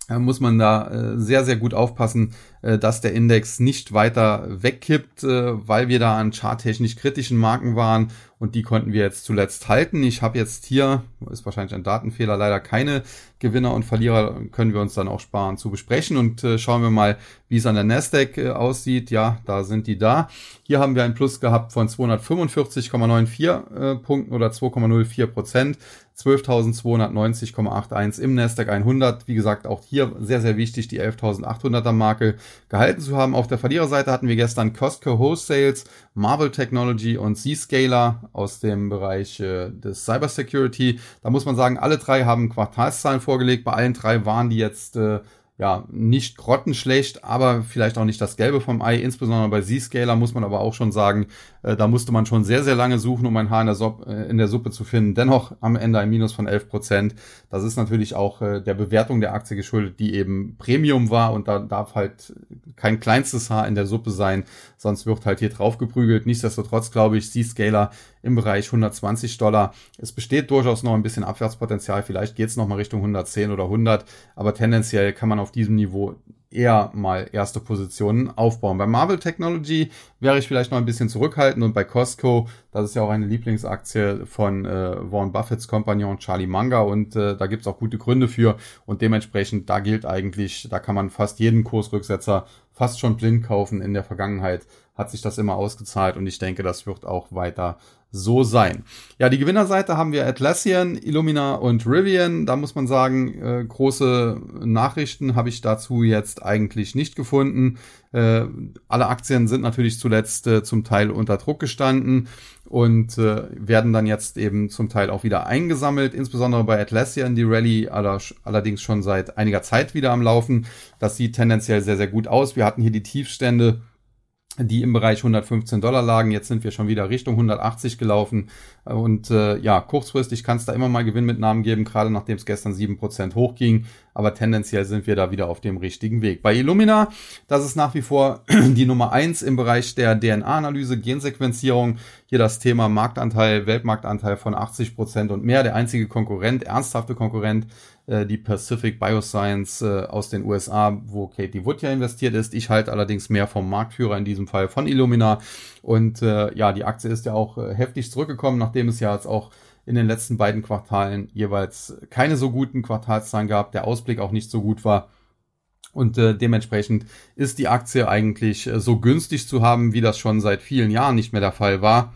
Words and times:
muss 0.08 0.40
man 0.40 0.58
da 0.58 1.14
sehr, 1.14 1.44
sehr 1.44 1.54
gut 1.54 1.72
aufpassen, 1.72 2.34
dass 2.62 3.00
der 3.00 3.12
Index 3.12 3.60
nicht 3.60 3.92
weiter 3.92 4.44
wegkippt, 4.48 5.22
weil 5.22 5.86
wir 5.86 6.00
da 6.00 6.18
an 6.18 6.32
charttechnisch 6.32 6.96
kritischen 6.96 7.38
Marken 7.38 7.76
waren 7.76 8.10
und 8.40 8.56
die 8.56 8.62
konnten 8.62 8.92
wir 8.92 9.02
jetzt 9.02 9.24
zuletzt 9.24 9.68
halten. 9.68 10.02
Ich 10.02 10.20
habe 10.20 10.36
jetzt 10.36 10.64
hier, 10.64 11.04
ist 11.30 11.44
wahrscheinlich 11.44 11.76
ein 11.76 11.84
Datenfehler, 11.84 12.36
leider 12.36 12.58
keine 12.58 13.04
Gewinner 13.40 13.74
und 13.74 13.84
Verlierer, 13.84 14.36
können 14.52 14.72
wir 14.72 14.80
uns 14.80 14.94
dann 14.94 15.08
auch 15.08 15.18
sparen 15.18 15.56
zu 15.56 15.70
besprechen 15.70 16.16
und 16.16 16.44
äh, 16.44 16.58
schauen 16.58 16.82
wir 16.82 16.90
mal, 16.90 17.16
wie 17.48 17.56
es 17.56 17.66
an 17.66 17.74
der 17.74 17.84
Nasdaq 17.84 18.38
äh, 18.38 18.50
aussieht. 18.50 19.10
Ja, 19.10 19.38
da 19.46 19.64
sind 19.64 19.86
die 19.86 19.98
da. 19.98 20.28
Hier 20.62 20.78
haben 20.78 20.94
wir 20.94 21.02
ein 21.02 21.14
Plus 21.14 21.40
gehabt 21.40 21.72
von 21.72 21.88
245,94 21.88 23.92
äh, 23.92 23.96
Punkten 23.96 24.32
oder 24.32 24.48
2,04 24.48 25.26
Prozent. 25.26 25.78
12.290,81 26.24 28.20
im 28.20 28.34
Nasdaq 28.34 28.68
100. 28.68 29.26
Wie 29.26 29.34
gesagt, 29.34 29.66
auch 29.66 29.82
hier 29.82 30.12
sehr, 30.20 30.42
sehr 30.42 30.56
wichtig, 30.56 30.86
die 30.88 31.00
11.800er 31.00 31.92
Marke 31.92 32.34
gehalten 32.68 33.00
zu 33.00 33.16
haben. 33.16 33.34
Auf 33.34 33.46
der 33.46 33.56
Verliererseite 33.58 34.12
hatten 34.12 34.28
wir 34.28 34.36
gestern 34.36 34.74
Costco 34.74 35.18
Wholesales, 35.18 35.84
Marvel 36.14 36.50
Technology 36.50 37.16
und 37.16 37.36
Zscaler 37.36 38.28
aus 38.32 38.60
dem 38.60 38.90
Bereich 38.90 39.40
äh, 39.40 39.70
des 39.70 40.04
Cybersecurity. 40.04 41.00
Da 41.22 41.30
muss 41.30 41.46
man 41.46 41.56
sagen, 41.56 41.78
alle 41.78 41.98
drei 41.98 42.24
haben 42.24 42.50
Quartalszahlen 42.50 43.20
vorgelegt. 43.20 43.29
Bei 43.64 43.72
allen 43.72 43.94
drei 43.94 44.24
waren 44.24 44.50
die 44.50 44.56
jetzt 44.56 44.96
äh, 44.96 45.20
ja, 45.60 45.84
nicht 45.90 46.38
grottenschlecht, 46.38 47.22
aber 47.22 47.60
vielleicht 47.60 47.98
auch 47.98 48.06
nicht 48.06 48.18
das 48.18 48.38
Gelbe 48.38 48.62
vom 48.62 48.80
Ei. 48.80 48.96
Insbesondere 48.96 49.50
bei 49.50 49.60
Z-Scaler 49.60 50.16
muss 50.16 50.32
man 50.32 50.42
aber 50.42 50.60
auch 50.60 50.72
schon 50.72 50.90
sagen, 50.90 51.26
äh, 51.62 51.76
da 51.76 51.86
musste 51.86 52.12
man 52.12 52.24
schon 52.24 52.44
sehr, 52.44 52.64
sehr 52.64 52.74
lange 52.74 52.98
suchen, 52.98 53.26
um 53.26 53.36
ein 53.36 53.50
Haar 53.50 53.60
in 53.60 53.66
der, 53.66 53.74
Suppe, 53.74 54.10
äh, 54.10 54.30
in 54.30 54.38
der 54.38 54.48
Suppe 54.48 54.70
zu 54.70 54.84
finden. 54.84 55.14
Dennoch 55.14 55.54
am 55.60 55.76
Ende 55.76 55.98
ein 55.98 56.08
Minus 56.08 56.32
von 56.32 56.46
11 56.46 56.70
Prozent. 56.70 57.14
Das 57.50 57.62
ist 57.62 57.76
natürlich 57.76 58.14
auch 58.14 58.40
äh, 58.40 58.62
der 58.62 58.72
Bewertung 58.72 59.20
der 59.20 59.34
Aktie 59.34 59.54
geschuldet, 59.54 60.00
die 60.00 60.14
eben 60.14 60.56
Premium 60.56 61.10
war 61.10 61.34
und 61.34 61.46
da 61.46 61.58
darf 61.58 61.94
halt 61.94 62.32
kein 62.76 62.98
kleinstes 62.98 63.50
Haar 63.50 63.68
in 63.68 63.74
der 63.74 63.84
Suppe 63.84 64.12
sein, 64.12 64.44
sonst 64.78 65.04
wird 65.04 65.26
halt 65.26 65.40
hier 65.40 65.50
drauf 65.50 65.76
geprügelt. 65.76 66.24
Nichtsdestotrotz 66.24 66.90
glaube 66.90 67.18
ich, 67.18 67.30
Z-Scaler 67.30 67.90
im 68.22 68.34
Bereich 68.34 68.66
120 68.66 69.38
Dollar. 69.38 69.74
Es 69.98 70.12
besteht 70.12 70.50
durchaus 70.50 70.82
noch 70.82 70.94
ein 70.94 71.02
bisschen 71.02 71.24
Abwärtspotenzial. 71.24 72.02
Vielleicht 72.02 72.36
geht 72.36 72.48
es 72.48 72.56
noch 72.56 72.66
mal 72.66 72.76
Richtung 72.76 73.00
110 73.00 73.50
oder 73.50 73.64
100, 73.64 74.04
aber 74.36 74.54
tendenziell 74.54 75.12
kann 75.12 75.28
man 75.28 75.38
auf 75.38 75.49
diesem 75.50 75.76
Niveau 75.76 76.16
eher 76.50 76.90
mal 76.94 77.28
erste 77.32 77.60
Positionen 77.60 78.30
aufbauen. 78.36 78.76
Bei 78.76 78.86
Marvel 78.86 79.18
Technology 79.18 79.90
wäre 80.18 80.38
ich 80.38 80.48
vielleicht 80.48 80.72
noch 80.72 80.78
ein 80.78 80.84
bisschen 80.84 81.08
zurückhaltend 81.08 81.62
und 81.64 81.74
bei 81.74 81.84
Costco, 81.84 82.48
das 82.72 82.86
ist 82.86 82.96
ja 82.96 83.02
auch 83.02 83.10
eine 83.10 83.26
Lieblingsaktie 83.26 84.26
von 84.26 84.64
äh, 84.64 85.12
Warren 85.12 85.30
Buffetts 85.30 85.68
Kompagnon 85.68 86.18
Charlie 86.18 86.48
Munger 86.48 86.84
und 86.86 87.14
äh, 87.14 87.36
da 87.36 87.46
gibt's 87.46 87.68
auch 87.68 87.78
gute 87.78 87.98
Gründe 87.98 88.26
für 88.26 88.56
und 88.84 89.00
dementsprechend 89.00 89.70
da 89.70 89.78
gilt 89.78 90.04
eigentlich, 90.04 90.66
da 90.68 90.80
kann 90.80 90.96
man 90.96 91.10
fast 91.10 91.38
jeden 91.38 91.62
Kursrücksetzer 91.62 92.46
fast 92.72 92.98
schon 92.98 93.16
blind 93.16 93.44
kaufen. 93.44 93.80
In 93.80 93.94
der 93.94 94.04
Vergangenheit 94.04 94.66
hat 95.00 95.10
sich 95.10 95.22
das 95.22 95.38
immer 95.38 95.56
ausgezahlt 95.56 96.16
und 96.16 96.26
ich 96.26 96.38
denke, 96.38 96.62
das 96.62 96.86
wird 96.86 97.04
auch 97.04 97.32
weiter 97.32 97.78
so 98.12 98.42
sein. 98.42 98.84
Ja, 99.18 99.28
die 99.28 99.38
Gewinnerseite 99.38 99.96
haben 99.96 100.12
wir 100.12 100.26
Atlassian, 100.26 100.96
Illumina 100.96 101.54
und 101.54 101.86
Rivian. 101.86 102.44
Da 102.44 102.56
muss 102.56 102.74
man 102.74 102.86
sagen, 102.86 103.40
äh, 103.40 103.64
große 103.64 104.40
Nachrichten 104.64 105.36
habe 105.36 105.48
ich 105.48 105.60
dazu 105.60 106.02
jetzt 106.02 106.42
eigentlich 106.42 106.94
nicht 106.94 107.14
gefunden. 107.14 107.78
Äh, 108.12 108.46
alle 108.88 109.06
Aktien 109.06 109.46
sind 109.46 109.60
natürlich 109.62 110.00
zuletzt 110.00 110.46
äh, 110.48 110.64
zum 110.64 110.82
Teil 110.82 111.10
unter 111.10 111.36
Druck 111.36 111.60
gestanden 111.60 112.28
und 112.64 113.16
äh, 113.18 113.44
werden 113.52 113.92
dann 113.92 114.06
jetzt 114.06 114.36
eben 114.36 114.70
zum 114.70 114.88
Teil 114.88 115.10
auch 115.10 115.22
wieder 115.22 115.46
eingesammelt. 115.46 116.12
Insbesondere 116.12 116.64
bei 116.64 116.80
Atlassian, 116.80 117.36
die 117.36 117.44
Rallye 117.44 117.88
allerdings 117.90 118.82
schon 118.82 119.02
seit 119.02 119.38
einiger 119.38 119.62
Zeit 119.62 119.94
wieder 119.94 120.10
am 120.10 120.22
Laufen. 120.22 120.66
Das 120.98 121.16
sieht 121.16 121.36
tendenziell 121.36 121.80
sehr, 121.80 121.96
sehr 121.96 122.08
gut 122.08 122.26
aus. 122.26 122.56
Wir 122.56 122.64
hatten 122.64 122.82
hier 122.82 122.92
die 122.92 123.04
Tiefstände 123.04 123.82
die 124.60 124.82
im 124.82 124.92
Bereich 124.92 125.18
115 125.18 125.80
Dollar 125.80 126.02
lagen. 126.02 126.30
Jetzt 126.30 126.48
sind 126.48 126.64
wir 126.64 126.70
schon 126.70 126.88
wieder 126.88 127.08
Richtung 127.10 127.34
180 127.34 127.98
gelaufen. 127.98 128.48
Und 128.84 129.30
äh, 129.30 129.56
ja, 129.58 129.80
kurzfristig 129.80 130.44
kann 130.44 130.56
es 130.56 130.64
da 130.64 130.72
immer 130.72 130.88
mal 130.88 131.04
Gewinnmitnahmen 131.04 131.62
geben, 131.62 131.84
gerade 131.84 132.10
nachdem 132.10 132.36
es 132.36 132.46
gestern 132.46 132.72
7% 132.72 133.34
hochging. 133.34 133.86
Aber 134.12 134.34
tendenziell 134.34 134.84
sind 134.84 135.06
wir 135.06 135.16
da 135.16 135.30
wieder 135.30 135.48
auf 135.48 135.60
dem 135.60 135.76
richtigen 135.76 136.20
Weg. 136.20 136.42
Bei 136.42 136.54
Illumina, 136.54 137.08
das 137.46 137.64
ist 137.64 137.76
nach 137.76 137.94
wie 137.94 138.02
vor 138.02 138.44
die 138.48 138.86
Nummer 138.86 139.12
eins 139.12 139.42
im 139.42 139.56
Bereich 139.56 139.94
der 139.94 140.18
DNA-Analyse, 140.18 140.98
Gensequenzierung. 140.98 141.98
Hier 142.26 142.38
das 142.38 142.58
Thema 142.58 142.88
Marktanteil, 142.88 143.66
Weltmarktanteil 143.66 144.36
von 144.36 144.54
80% 144.54 145.28
und 145.28 145.44
mehr. 145.44 145.62
Der 145.62 145.74
einzige 145.74 146.06
Konkurrent, 146.06 146.64
ernsthafte 146.64 147.14
Konkurrent, 147.14 147.64
äh, 147.64 147.68
die 148.26 148.36
Pacific 148.36 148.98
Bioscience 148.98 149.82
äh, 149.82 150.04
aus 150.04 150.30
den 150.30 150.44
USA, 150.44 151.00
wo 151.06 151.28
Katie 151.28 151.64
Wood 151.64 151.82
ja 151.82 151.90
investiert 151.90 152.34
ist. 152.34 152.54
Ich 152.54 152.68
halte 152.68 152.92
allerdings 152.92 153.30
mehr 153.30 153.46
vom 153.46 153.70
Marktführer, 153.70 154.18
in 154.18 154.24
diesem 154.24 154.46
Fall 154.46 154.68
von 154.68 154.86
Illumina. 154.86 155.38
Und 155.82 156.20
äh, 156.22 156.54
ja, 156.56 156.72
die 156.72 156.84
Aktie 156.84 157.10
ist 157.10 157.26
ja 157.26 157.34
auch 157.34 157.58
äh, 157.58 157.74
heftig 157.74 158.10
zurückgekommen, 158.10 158.58
nachdem 158.58 158.88
es 158.88 159.00
ja 159.00 159.14
jetzt 159.14 159.26
auch 159.26 159.50
in 159.86 159.94
den 159.94 160.06
letzten 160.06 160.36
beiden 160.36 160.62
Quartalen 160.62 161.30
jeweils 161.32 161.98
keine 162.10 162.36
so 162.36 162.50
guten 162.50 162.82
Quartalszahlen 162.82 163.48
gab, 163.48 163.72
der 163.72 163.86
Ausblick 163.86 164.18
auch 164.18 164.32
nicht 164.32 164.50
so 164.50 164.60
gut 164.60 164.84
war. 164.84 165.08
Und 165.92 166.18
äh, 166.18 166.36
dementsprechend 166.36 167.06
ist 167.34 167.58
die 167.58 167.68
Aktie 167.68 168.08
eigentlich 168.08 168.66
äh, 168.66 168.80
so 168.80 169.00
günstig 169.00 169.48
zu 169.48 169.62
haben, 169.62 169.92
wie 169.92 170.00
das 170.00 170.18
schon 170.18 170.40
seit 170.40 170.62
vielen 170.62 170.90
Jahren 170.90 171.16
nicht 171.16 171.32
mehr 171.32 171.40
der 171.40 171.52
Fall 171.52 171.82
war. 171.82 172.12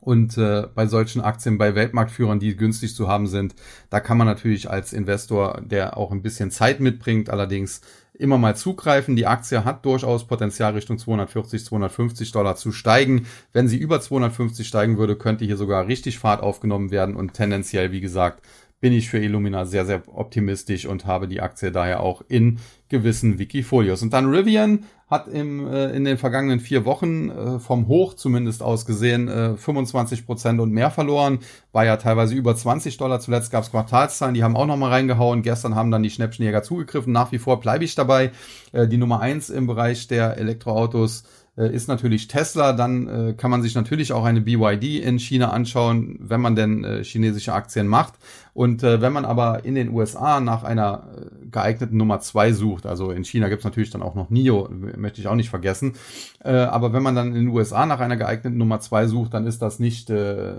Und 0.00 0.38
äh, 0.38 0.66
bei 0.74 0.86
solchen 0.86 1.20
Aktien 1.20 1.58
bei 1.58 1.74
Weltmarktführern, 1.74 2.40
die 2.40 2.56
günstig 2.56 2.94
zu 2.94 3.06
haben 3.06 3.26
sind, 3.26 3.54
da 3.90 4.00
kann 4.00 4.16
man 4.16 4.26
natürlich 4.26 4.70
als 4.70 4.92
Investor, 4.94 5.60
der 5.62 5.96
auch 5.96 6.10
ein 6.10 6.22
bisschen 6.22 6.50
Zeit 6.50 6.80
mitbringt, 6.80 7.28
allerdings 7.28 7.82
immer 8.20 8.38
mal 8.38 8.56
zugreifen. 8.56 9.16
Die 9.16 9.26
Aktie 9.26 9.64
hat 9.64 9.84
durchaus 9.84 10.26
Potenzial 10.26 10.72
Richtung 10.72 10.98
240, 10.98 11.64
250 11.64 12.32
Dollar 12.32 12.56
zu 12.56 12.72
steigen. 12.72 13.26
Wenn 13.52 13.68
sie 13.68 13.78
über 13.78 14.00
250 14.00 14.66
steigen 14.66 14.98
würde, 14.98 15.16
könnte 15.16 15.44
hier 15.44 15.56
sogar 15.56 15.86
richtig 15.86 16.18
Fahrt 16.18 16.42
aufgenommen 16.42 16.90
werden 16.90 17.16
und 17.16 17.34
tendenziell, 17.34 17.92
wie 17.92 18.00
gesagt, 18.00 18.42
bin 18.80 18.92
ich 18.92 19.10
für 19.10 19.18
Illumina 19.18 19.66
sehr, 19.66 19.84
sehr 19.84 20.02
optimistisch 20.08 20.86
und 20.86 21.06
habe 21.06 21.28
die 21.28 21.40
Aktie 21.40 21.70
daher 21.70 22.00
auch 22.00 22.22
in 22.28 22.58
gewissen 22.88 23.38
Wikifolios. 23.38 24.02
Und 24.02 24.12
dann 24.12 24.30
Rivian 24.30 24.84
hat 25.10 25.28
im, 25.28 25.66
äh, 25.66 25.90
in 25.90 26.04
den 26.04 26.16
vergangenen 26.16 26.60
vier 26.60 26.84
Wochen 26.84 27.30
äh, 27.30 27.58
vom 27.58 27.88
Hoch 27.88 28.14
zumindest 28.14 28.62
aus 28.62 28.86
gesehen 28.86 29.28
äh, 29.28 29.56
25 29.56 30.24
Prozent 30.24 30.60
und 30.60 30.72
mehr 30.72 30.90
verloren. 30.90 31.40
War 31.72 31.84
ja 31.84 31.96
teilweise 31.96 32.34
über 32.34 32.54
20 32.54 32.96
Dollar. 32.96 33.20
Zuletzt 33.20 33.50
gab 33.50 33.64
es 33.64 33.70
Quartalszahlen, 33.70 34.34
die 34.34 34.44
haben 34.44 34.56
auch 34.56 34.66
nochmal 34.66 34.90
reingehauen. 34.90 35.42
Gestern 35.42 35.74
haben 35.74 35.90
dann 35.90 36.02
die 36.02 36.10
Schnäppchenjäger 36.10 36.62
zugegriffen. 36.62 37.12
Nach 37.12 37.32
wie 37.32 37.38
vor 37.38 37.60
bleibe 37.60 37.84
ich 37.84 37.94
dabei. 37.96 38.30
Äh, 38.72 38.86
die 38.86 38.98
Nummer 38.98 39.20
eins 39.20 39.50
im 39.50 39.66
Bereich 39.66 40.06
der 40.06 40.36
Elektroautos 40.38 41.24
äh, 41.56 41.74
ist 41.74 41.88
natürlich 41.88 42.28
Tesla. 42.28 42.72
Dann 42.72 43.08
äh, 43.08 43.32
kann 43.34 43.50
man 43.50 43.62
sich 43.62 43.74
natürlich 43.74 44.12
auch 44.12 44.24
eine 44.24 44.40
BYD 44.40 45.02
in 45.02 45.18
China 45.18 45.50
anschauen, 45.50 46.16
wenn 46.20 46.40
man 46.40 46.54
denn 46.54 46.84
äh, 46.84 47.04
chinesische 47.04 47.52
Aktien 47.52 47.86
macht. 47.86 48.14
Und 48.60 48.82
äh, 48.82 49.00
wenn 49.00 49.14
man 49.14 49.24
aber 49.24 49.64
in 49.64 49.74
den 49.74 49.88
USA 49.88 50.38
nach 50.38 50.64
einer 50.64 51.04
äh, 51.16 51.46
geeigneten 51.50 51.96
Nummer 51.96 52.20
zwei 52.20 52.52
sucht, 52.52 52.84
also 52.84 53.10
in 53.10 53.24
China 53.24 53.48
gibt's 53.48 53.64
natürlich 53.64 53.88
dann 53.88 54.02
auch 54.02 54.14
noch 54.14 54.28
NIO, 54.28 54.68
möchte 54.70 55.18
ich 55.18 55.28
auch 55.28 55.34
nicht 55.34 55.48
vergessen. 55.48 55.94
Äh, 56.44 56.50
aber 56.50 56.92
wenn 56.92 57.02
man 57.02 57.14
dann 57.14 57.28
in 57.28 57.46
den 57.46 57.48
USA 57.48 57.86
nach 57.86 58.00
einer 58.00 58.18
geeigneten 58.18 58.58
Nummer 58.58 58.78
zwei 58.80 59.06
sucht, 59.06 59.32
dann 59.32 59.46
ist 59.46 59.62
das 59.62 59.78
nicht 59.78 60.10
äh, 60.10 60.52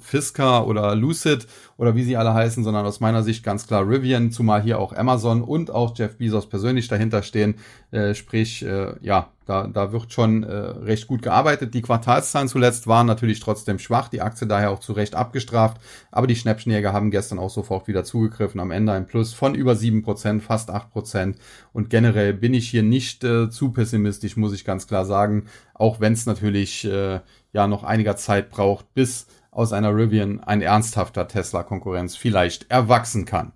Fisker 0.00 0.66
oder 0.66 0.96
Lucid 0.96 1.46
oder 1.76 1.94
wie 1.94 2.02
sie 2.02 2.16
alle 2.16 2.34
heißen, 2.34 2.64
sondern 2.64 2.86
aus 2.86 2.98
meiner 2.98 3.22
Sicht 3.22 3.44
ganz 3.44 3.68
klar 3.68 3.88
Rivian, 3.88 4.32
zumal 4.32 4.60
hier 4.60 4.80
auch 4.80 4.92
Amazon 4.92 5.40
und 5.40 5.70
auch 5.70 5.96
Jeff 5.96 6.18
Bezos 6.18 6.48
persönlich 6.48 6.88
dahinter 6.88 7.22
stehen. 7.22 7.54
Äh, 7.92 8.14
sprich, 8.14 8.64
äh, 8.64 8.94
ja, 9.00 9.28
da, 9.46 9.66
da 9.66 9.92
wird 9.92 10.12
schon 10.12 10.42
äh, 10.42 10.52
recht 10.52 11.06
gut 11.06 11.22
gearbeitet. 11.22 11.74
Die 11.74 11.82
Quartalszahlen 11.82 12.48
zuletzt 12.48 12.86
waren 12.86 13.06
natürlich 13.06 13.40
trotzdem 13.40 13.78
schwach, 13.78 14.08
die 14.08 14.22
Aktie 14.22 14.46
daher 14.46 14.70
auch 14.70 14.80
zu 14.80 14.94
Recht 14.94 15.14
abgestraft, 15.14 15.80
aber 16.10 16.26
die 16.26 16.36
Schnäppchenjäger 16.36 16.92
haben 16.92 17.10
gestern 17.10 17.38
auch 17.44 17.50
sofort 17.50 17.86
wieder 17.86 18.04
zugegriffen. 18.04 18.60
Am 18.60 18.70
Ende 18.70 18.92
ein 18.92 19.06
Plus 19.06 19.32
von 19.32 19.54
über 19.54 19.76
sieben 19.76 20.02
Prozent, 20.02 20.42
fast 20.42 20.70
acht 20.70 20.90
Prozent. 20.90 21.38
Und 21.72 21.90
generell 21.90 22.32
bin 22.32 22.54
ich 22.54 22.68
hier 22.68 22.82
nicht 22.82 23.22
äh, 23.24 23.50
zu 23.50 23.70
pessimistisch, 23.70 24.36
muss 24.36 24.52
ich 24.52 24.64
ganz 24.64 24.86
klar 24.86 25.04
sagen. 25.04 25.44
Auch 25.74 26.00
wenn 26.00 26.12
es 26.12 26.26
natürlich 26.26 26.84
äh, 26.84 27.20
ja 27.52 27.66
noch 27.66 27.84
einiger 27.84 28.16
Zeit 28.16 28.50
braucht, 28.50 28.92
bis 28.94 29.26
aus 29.50 29.72
einer 29.72 29.94
Rivian 29.94 30.40
ein 30.40 30.62
ernsthafter 30.62 31.28
Tesla-Konkurrenz 31.28 32.16
vielleicht 32.16 32.70
erwachsen 32.70 33.24
kann. 33.24 33.52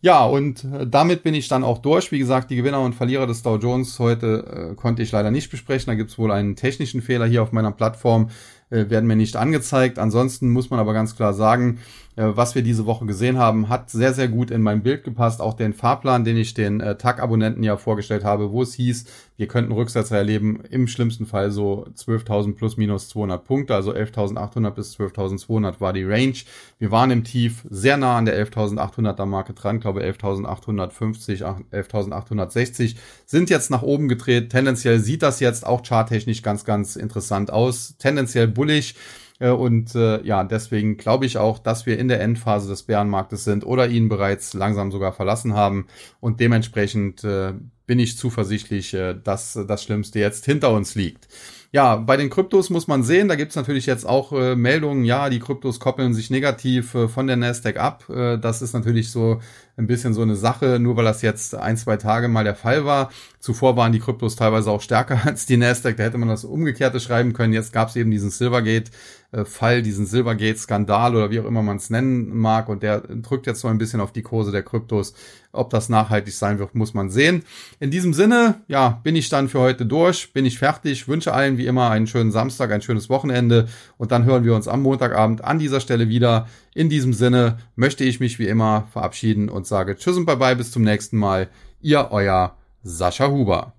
Ja, 0.00 0.24
und 0.24 0.64
äh, 0.64 0.86
damit 0.86 1.22
bin 1.22 1.34
ich 1.34 1.48
dann 1.48 1.64
auch 1.64 1.78
durch. 1.78 2.12
Wie 2.12 2.18
gesagt, 2.18 2.50
die 2.50 2.56
Gewinner 2.56 2.80
und 2.80 2.94
Verlierer 2.94 3.26
des 3.26 3.42
Dow 3.42 3.56
Jones 3.56 3.98
heute 3.98 4.70
äh, 4.72 4.74
konnte 4.74 5.02
ich 5.02 5.12
leider 5.12 5.30
nicht 5.30 5.50
besprechen. 5.50 5.90
Da 5.90 5.94
gibt 5.94 6.10
es 6.10 6.18
wohl 6.18 6.32
einen 6.32 6.56
technischen 6.56 7.02
Fehler 7.02 7.26
hier 7.26 7.42
auf 7.42 7.52
meiner 7.52 7.72
Plattform 7.72 8.30
äh, 8.70 8.90
werden 8.90 9.06
mir 9.06 9.16
nicht 9.16 9.36
angezeigt. 9.36 9.98
Ansonsten 9.98 10.50
muss 10.50 10.70
man 10.70 10.80
aber 10.80 10.92
ganz 10.92 11.16
klar 11.16 11.34
sagen, 11.34 11.78
was 12.16 12.54
wir 12.54 12.62
diese 12.62 12.86
Woche 12.86 13.04
gesehen 13.04 13.36
haben, 13.36 13.68
hat 13.68 13.90
sehr, 13.90 14.14
sehr 14.14 14.28
gut 14.28 14.50
in 14.50 14.62
mein 14.62 14.82
Bild 14.82 15.04
gepasst. 15.04 15.42
Auch 15.42 15.52
den 15.52 15.74
Fahrplan, 15.74 16.24
den 16.24 16.38
ich 16.38 16.54
den 16.54 16.80
äh, 16.80 16.96
TAG-Abonnenten 16.96 17.62
ja 17.62 17.76
vorgestellt 17.76 18.24
habe, 18.24 18.52
wo 18.52 18.62
es 18.62 18.72
hieß, 18.74 19.04
wir 19.36 19.48
könnten 19.48 19.72
Rücksetzer 19.72 20.16
erleben, 20.16 20.62
im 20.70 20.88
schlimmsten 20.88 21.26
Fall 21.26 21.50
so 21.50 21.86
12.000 21.94 22.54
plus 22.54 22.78
minus 22.78 23.10
200 23.10 23.44
Punkte, 23.44 23.74
also 23.74 23.92
11.800 23.92 24.70
bis 24.70 24.96
12.200 24.98 25.78
war 25.80 25.92
die 25.92 26.04
Range. 26.04 26.36
Wir 26.78 26.90
waren 26.90 27.10
im 27.10 27.22
Tief 27.22 27.66
sehr 27.68 27.98
nah 27.98 28.16
an 28.16 28.24
der 28.24 28.42
11.800er 28.42 29.26
Marke 29.26 29.52
dran, 29.52 29.80
glaube 29.80 30.02
11.850, 30.02 31.42
11.860, 31.70 32.96
sind 33.26 33.50
jetzt 33.50 33.70
nach 33.70 33.82
oben 33.82 34.08
gedreht. 34.08 34.50
Tendenziell 34.50 35.00
sieht 35.00 35.22
das 35.22 35.40
jetzt 35.40 35.66
auch 35.66 35.82
charttechnisch 35.84 36.42
ganz, 36.42 36.64
ganz 36.64 36.96
interessant 36.96 37.52
aus. 37.52 37.96
Tendenziell 37.98 38.48
bullig. 38.48 38.94
Äh, 39.38 39.50
und 39.50 39.94
äh, 39.94 40.22
ja, 40.24 40.44
deswegen 40.44 40.96
glaube 40.96 41.26
ich 41.26 41.38
auch, 41.38 41.58
dass 41.58 41.86
wir 41.86 41.98
in 41.98 42.08
der 42.08 42.20
Endphase 42.20 42.68
des 42.68 42.84
Bärenmarktes 42.84 43.44
sind 43.44 43.64
oder 43.64 43.88
ihn 43.88 44.08
bereits 44.08 44.54
langsam 44.54 44.90
sogar 44.90 45.12
verlassen 45.12 45.54
haben. 45.54 45.86
Und 46.20 46.40
dementsprechend 46.40 47.24
äh, 47.24 47.52
bin 47.86 47.98
ich 47.98 48.16
zuversichtlich, 48.18 48.94
äh, 48.94 49.14
dass 49.14 49.58
das 49.66 49.82
Schlimmste 49.82 50.18
jetzt 50.18 50.44
hinter 50.44 50.72
uns 50.72 50.94
liegt. 50.94 51.28
Ja, 51.72 51.96
bei 51.96 52.16
den 52.16 52.30
Kryptos 52.30 52.70
muss 52.70 52.86
man 52.86 53.02
sehen, 53.02 53.28
da 53.28 53.34
gibt's 53.34 53.56
natürlich 53.56 53.86
jetzt 53.86 54.06
auch 54.06 54.32
äh, 54.32 54.56
Meldungen, 54.56 55.04
ja, 55.04 55.28
die 55.28 55.40
Kryptos 55.40 55.80
koppeln 55.80 56.14
sich 56.14 56.30
negativ 56.30 56.94
äh, 56.94 57.08
von 57.08 57.26
der 57.26 57.36
Nasdaq 57.36 57.76
ab. 57.76 58.08
Äh, 58.08 58.38
das 58.38 58.62
ist 58.62 58.72
natürlich 58.72 59.10
so 59.10 59.40
ein 59.76 59.86
bisschen 59.86 60.14
so 60.14 60.22
eine 60.22 60.36
Sache, 60.36 60.78
nur 60.78 60.96
weil 60.96 61.04
das 61.04 61.22
jetzt 61.22 61.54
ein, 61.54 61.76
zwei 61.76 61.96
Tage 61.96 62.28
mal 62.28 62.44
der 62.44 62.54
Fall 62.54 62.84
war. 62.86 63.10
Zuvor 63.40 63.76
waren 63.76 63.92
die 63.92 63.98
Kryptos 63.98 64.36
teilweise 64.36 64.70
auch 64.70 64.80
stärker 64.80 65.20
als 65.26 65.44
die 65.46 65.56
Nasdaq, 65.56 65.96
da 65.96 66.04
hätte 66.04 66.18
man 66.18 66.28
das 66.28 66.44
Umgekehrte 66.44 67.00
schreiben 67.00 67.32
können. 67.32 67.52
Jetzt 67.52 67.72
gab's 67.72 67.96
eben 67.96 68.10
diesen 68.10 68.30
Silvergate-Fall, 69.36 69.82
diesen 69.82 70.06
Silvergate-Skandal 70.06 71.14
oder 71.14 71.30
wie 71.30 71.40
auch 71.40 71.44
immer 71.44 71.62
man 71.62 71.76
es 71.76 71.90
nennen 71.90 72.36
mag 72.36 72.68
und 72.68 72.82
der 72.82 73.00
drückt 73.00 73.46
jetzt 73.46 73.60
so 73.60 73.68
ein 73.68 73.78
bisschen 73.78 74.00
auf 74.00 74.12
die 74.12 74.22
Kurse 74.22 74.50
der 74.50 74.62
Kryptos. 74.62 75.14
Ob 75.52 75.70
das 75.70 75.88
nachhaltig 75.88 76.34
sein 76.34 76.58
wird, 76.58 76.74
muss 76.74 76.94
man 76.94 77.10
sehen. 77.10 77.42
In 77.80 77.90
diesem 77.90 78.12
Sinne, 78.12 78.62
ja, 78.68 79.00
bin 79.02 79.16
ich 79.16 79.28
dann 79.28 79.48
für 79.48 79.60
heute 79.60 79.86
durch, 79.86 80.32
bin 80.32 80.44
ich 80.44 80.58
fertig, 80.58 81.08
wünsche 81.08 81.32
allen 81.32 81.58
wie 81.58 81.66
immer 81.66 81.90
einen 81.90 82.06
schönen 82.06 82.32
Samstag, 82.32 82.72
ein 82.72 82.82
schönes 82.82 83.08
Wochenende 83.08 83.68
und 83.96 84.12
dann 84.12 84.24
hören 84.24 84.44
wir 84.44 84.54
uns 84.54 84.68
am 84.68 84.82
Montagabend 84.82 85.44
an 85.44 85.58
dieser 85.58 85.80
Stelle 85.80 86.08
wieder. 86.08 86.48
In 86.74 86.88
diesem 86.90 87.12
Sinne 87.12 87.58
möchte 87.74 88.04
ich 88.04 88.20
mich 88.20 88.38
wie 88.38 88.48
immer 88.48 88.88
verabschieden 88.92 89.48
und 89.48 89.66
sage 89.66 89.96
Tschüss 89.96 90.16
und 90.16 90.26
Bye-bye, 90.26 90.56
bis 90.56 90.70
zum 90.70 90.82
nächsten 90.82 91.16
Mal. 91.16 91.48
Ihr, 91.80 92.08
euer 92.10 92.56
Sascha 92.82 93.28
Huber. 93.28 93.74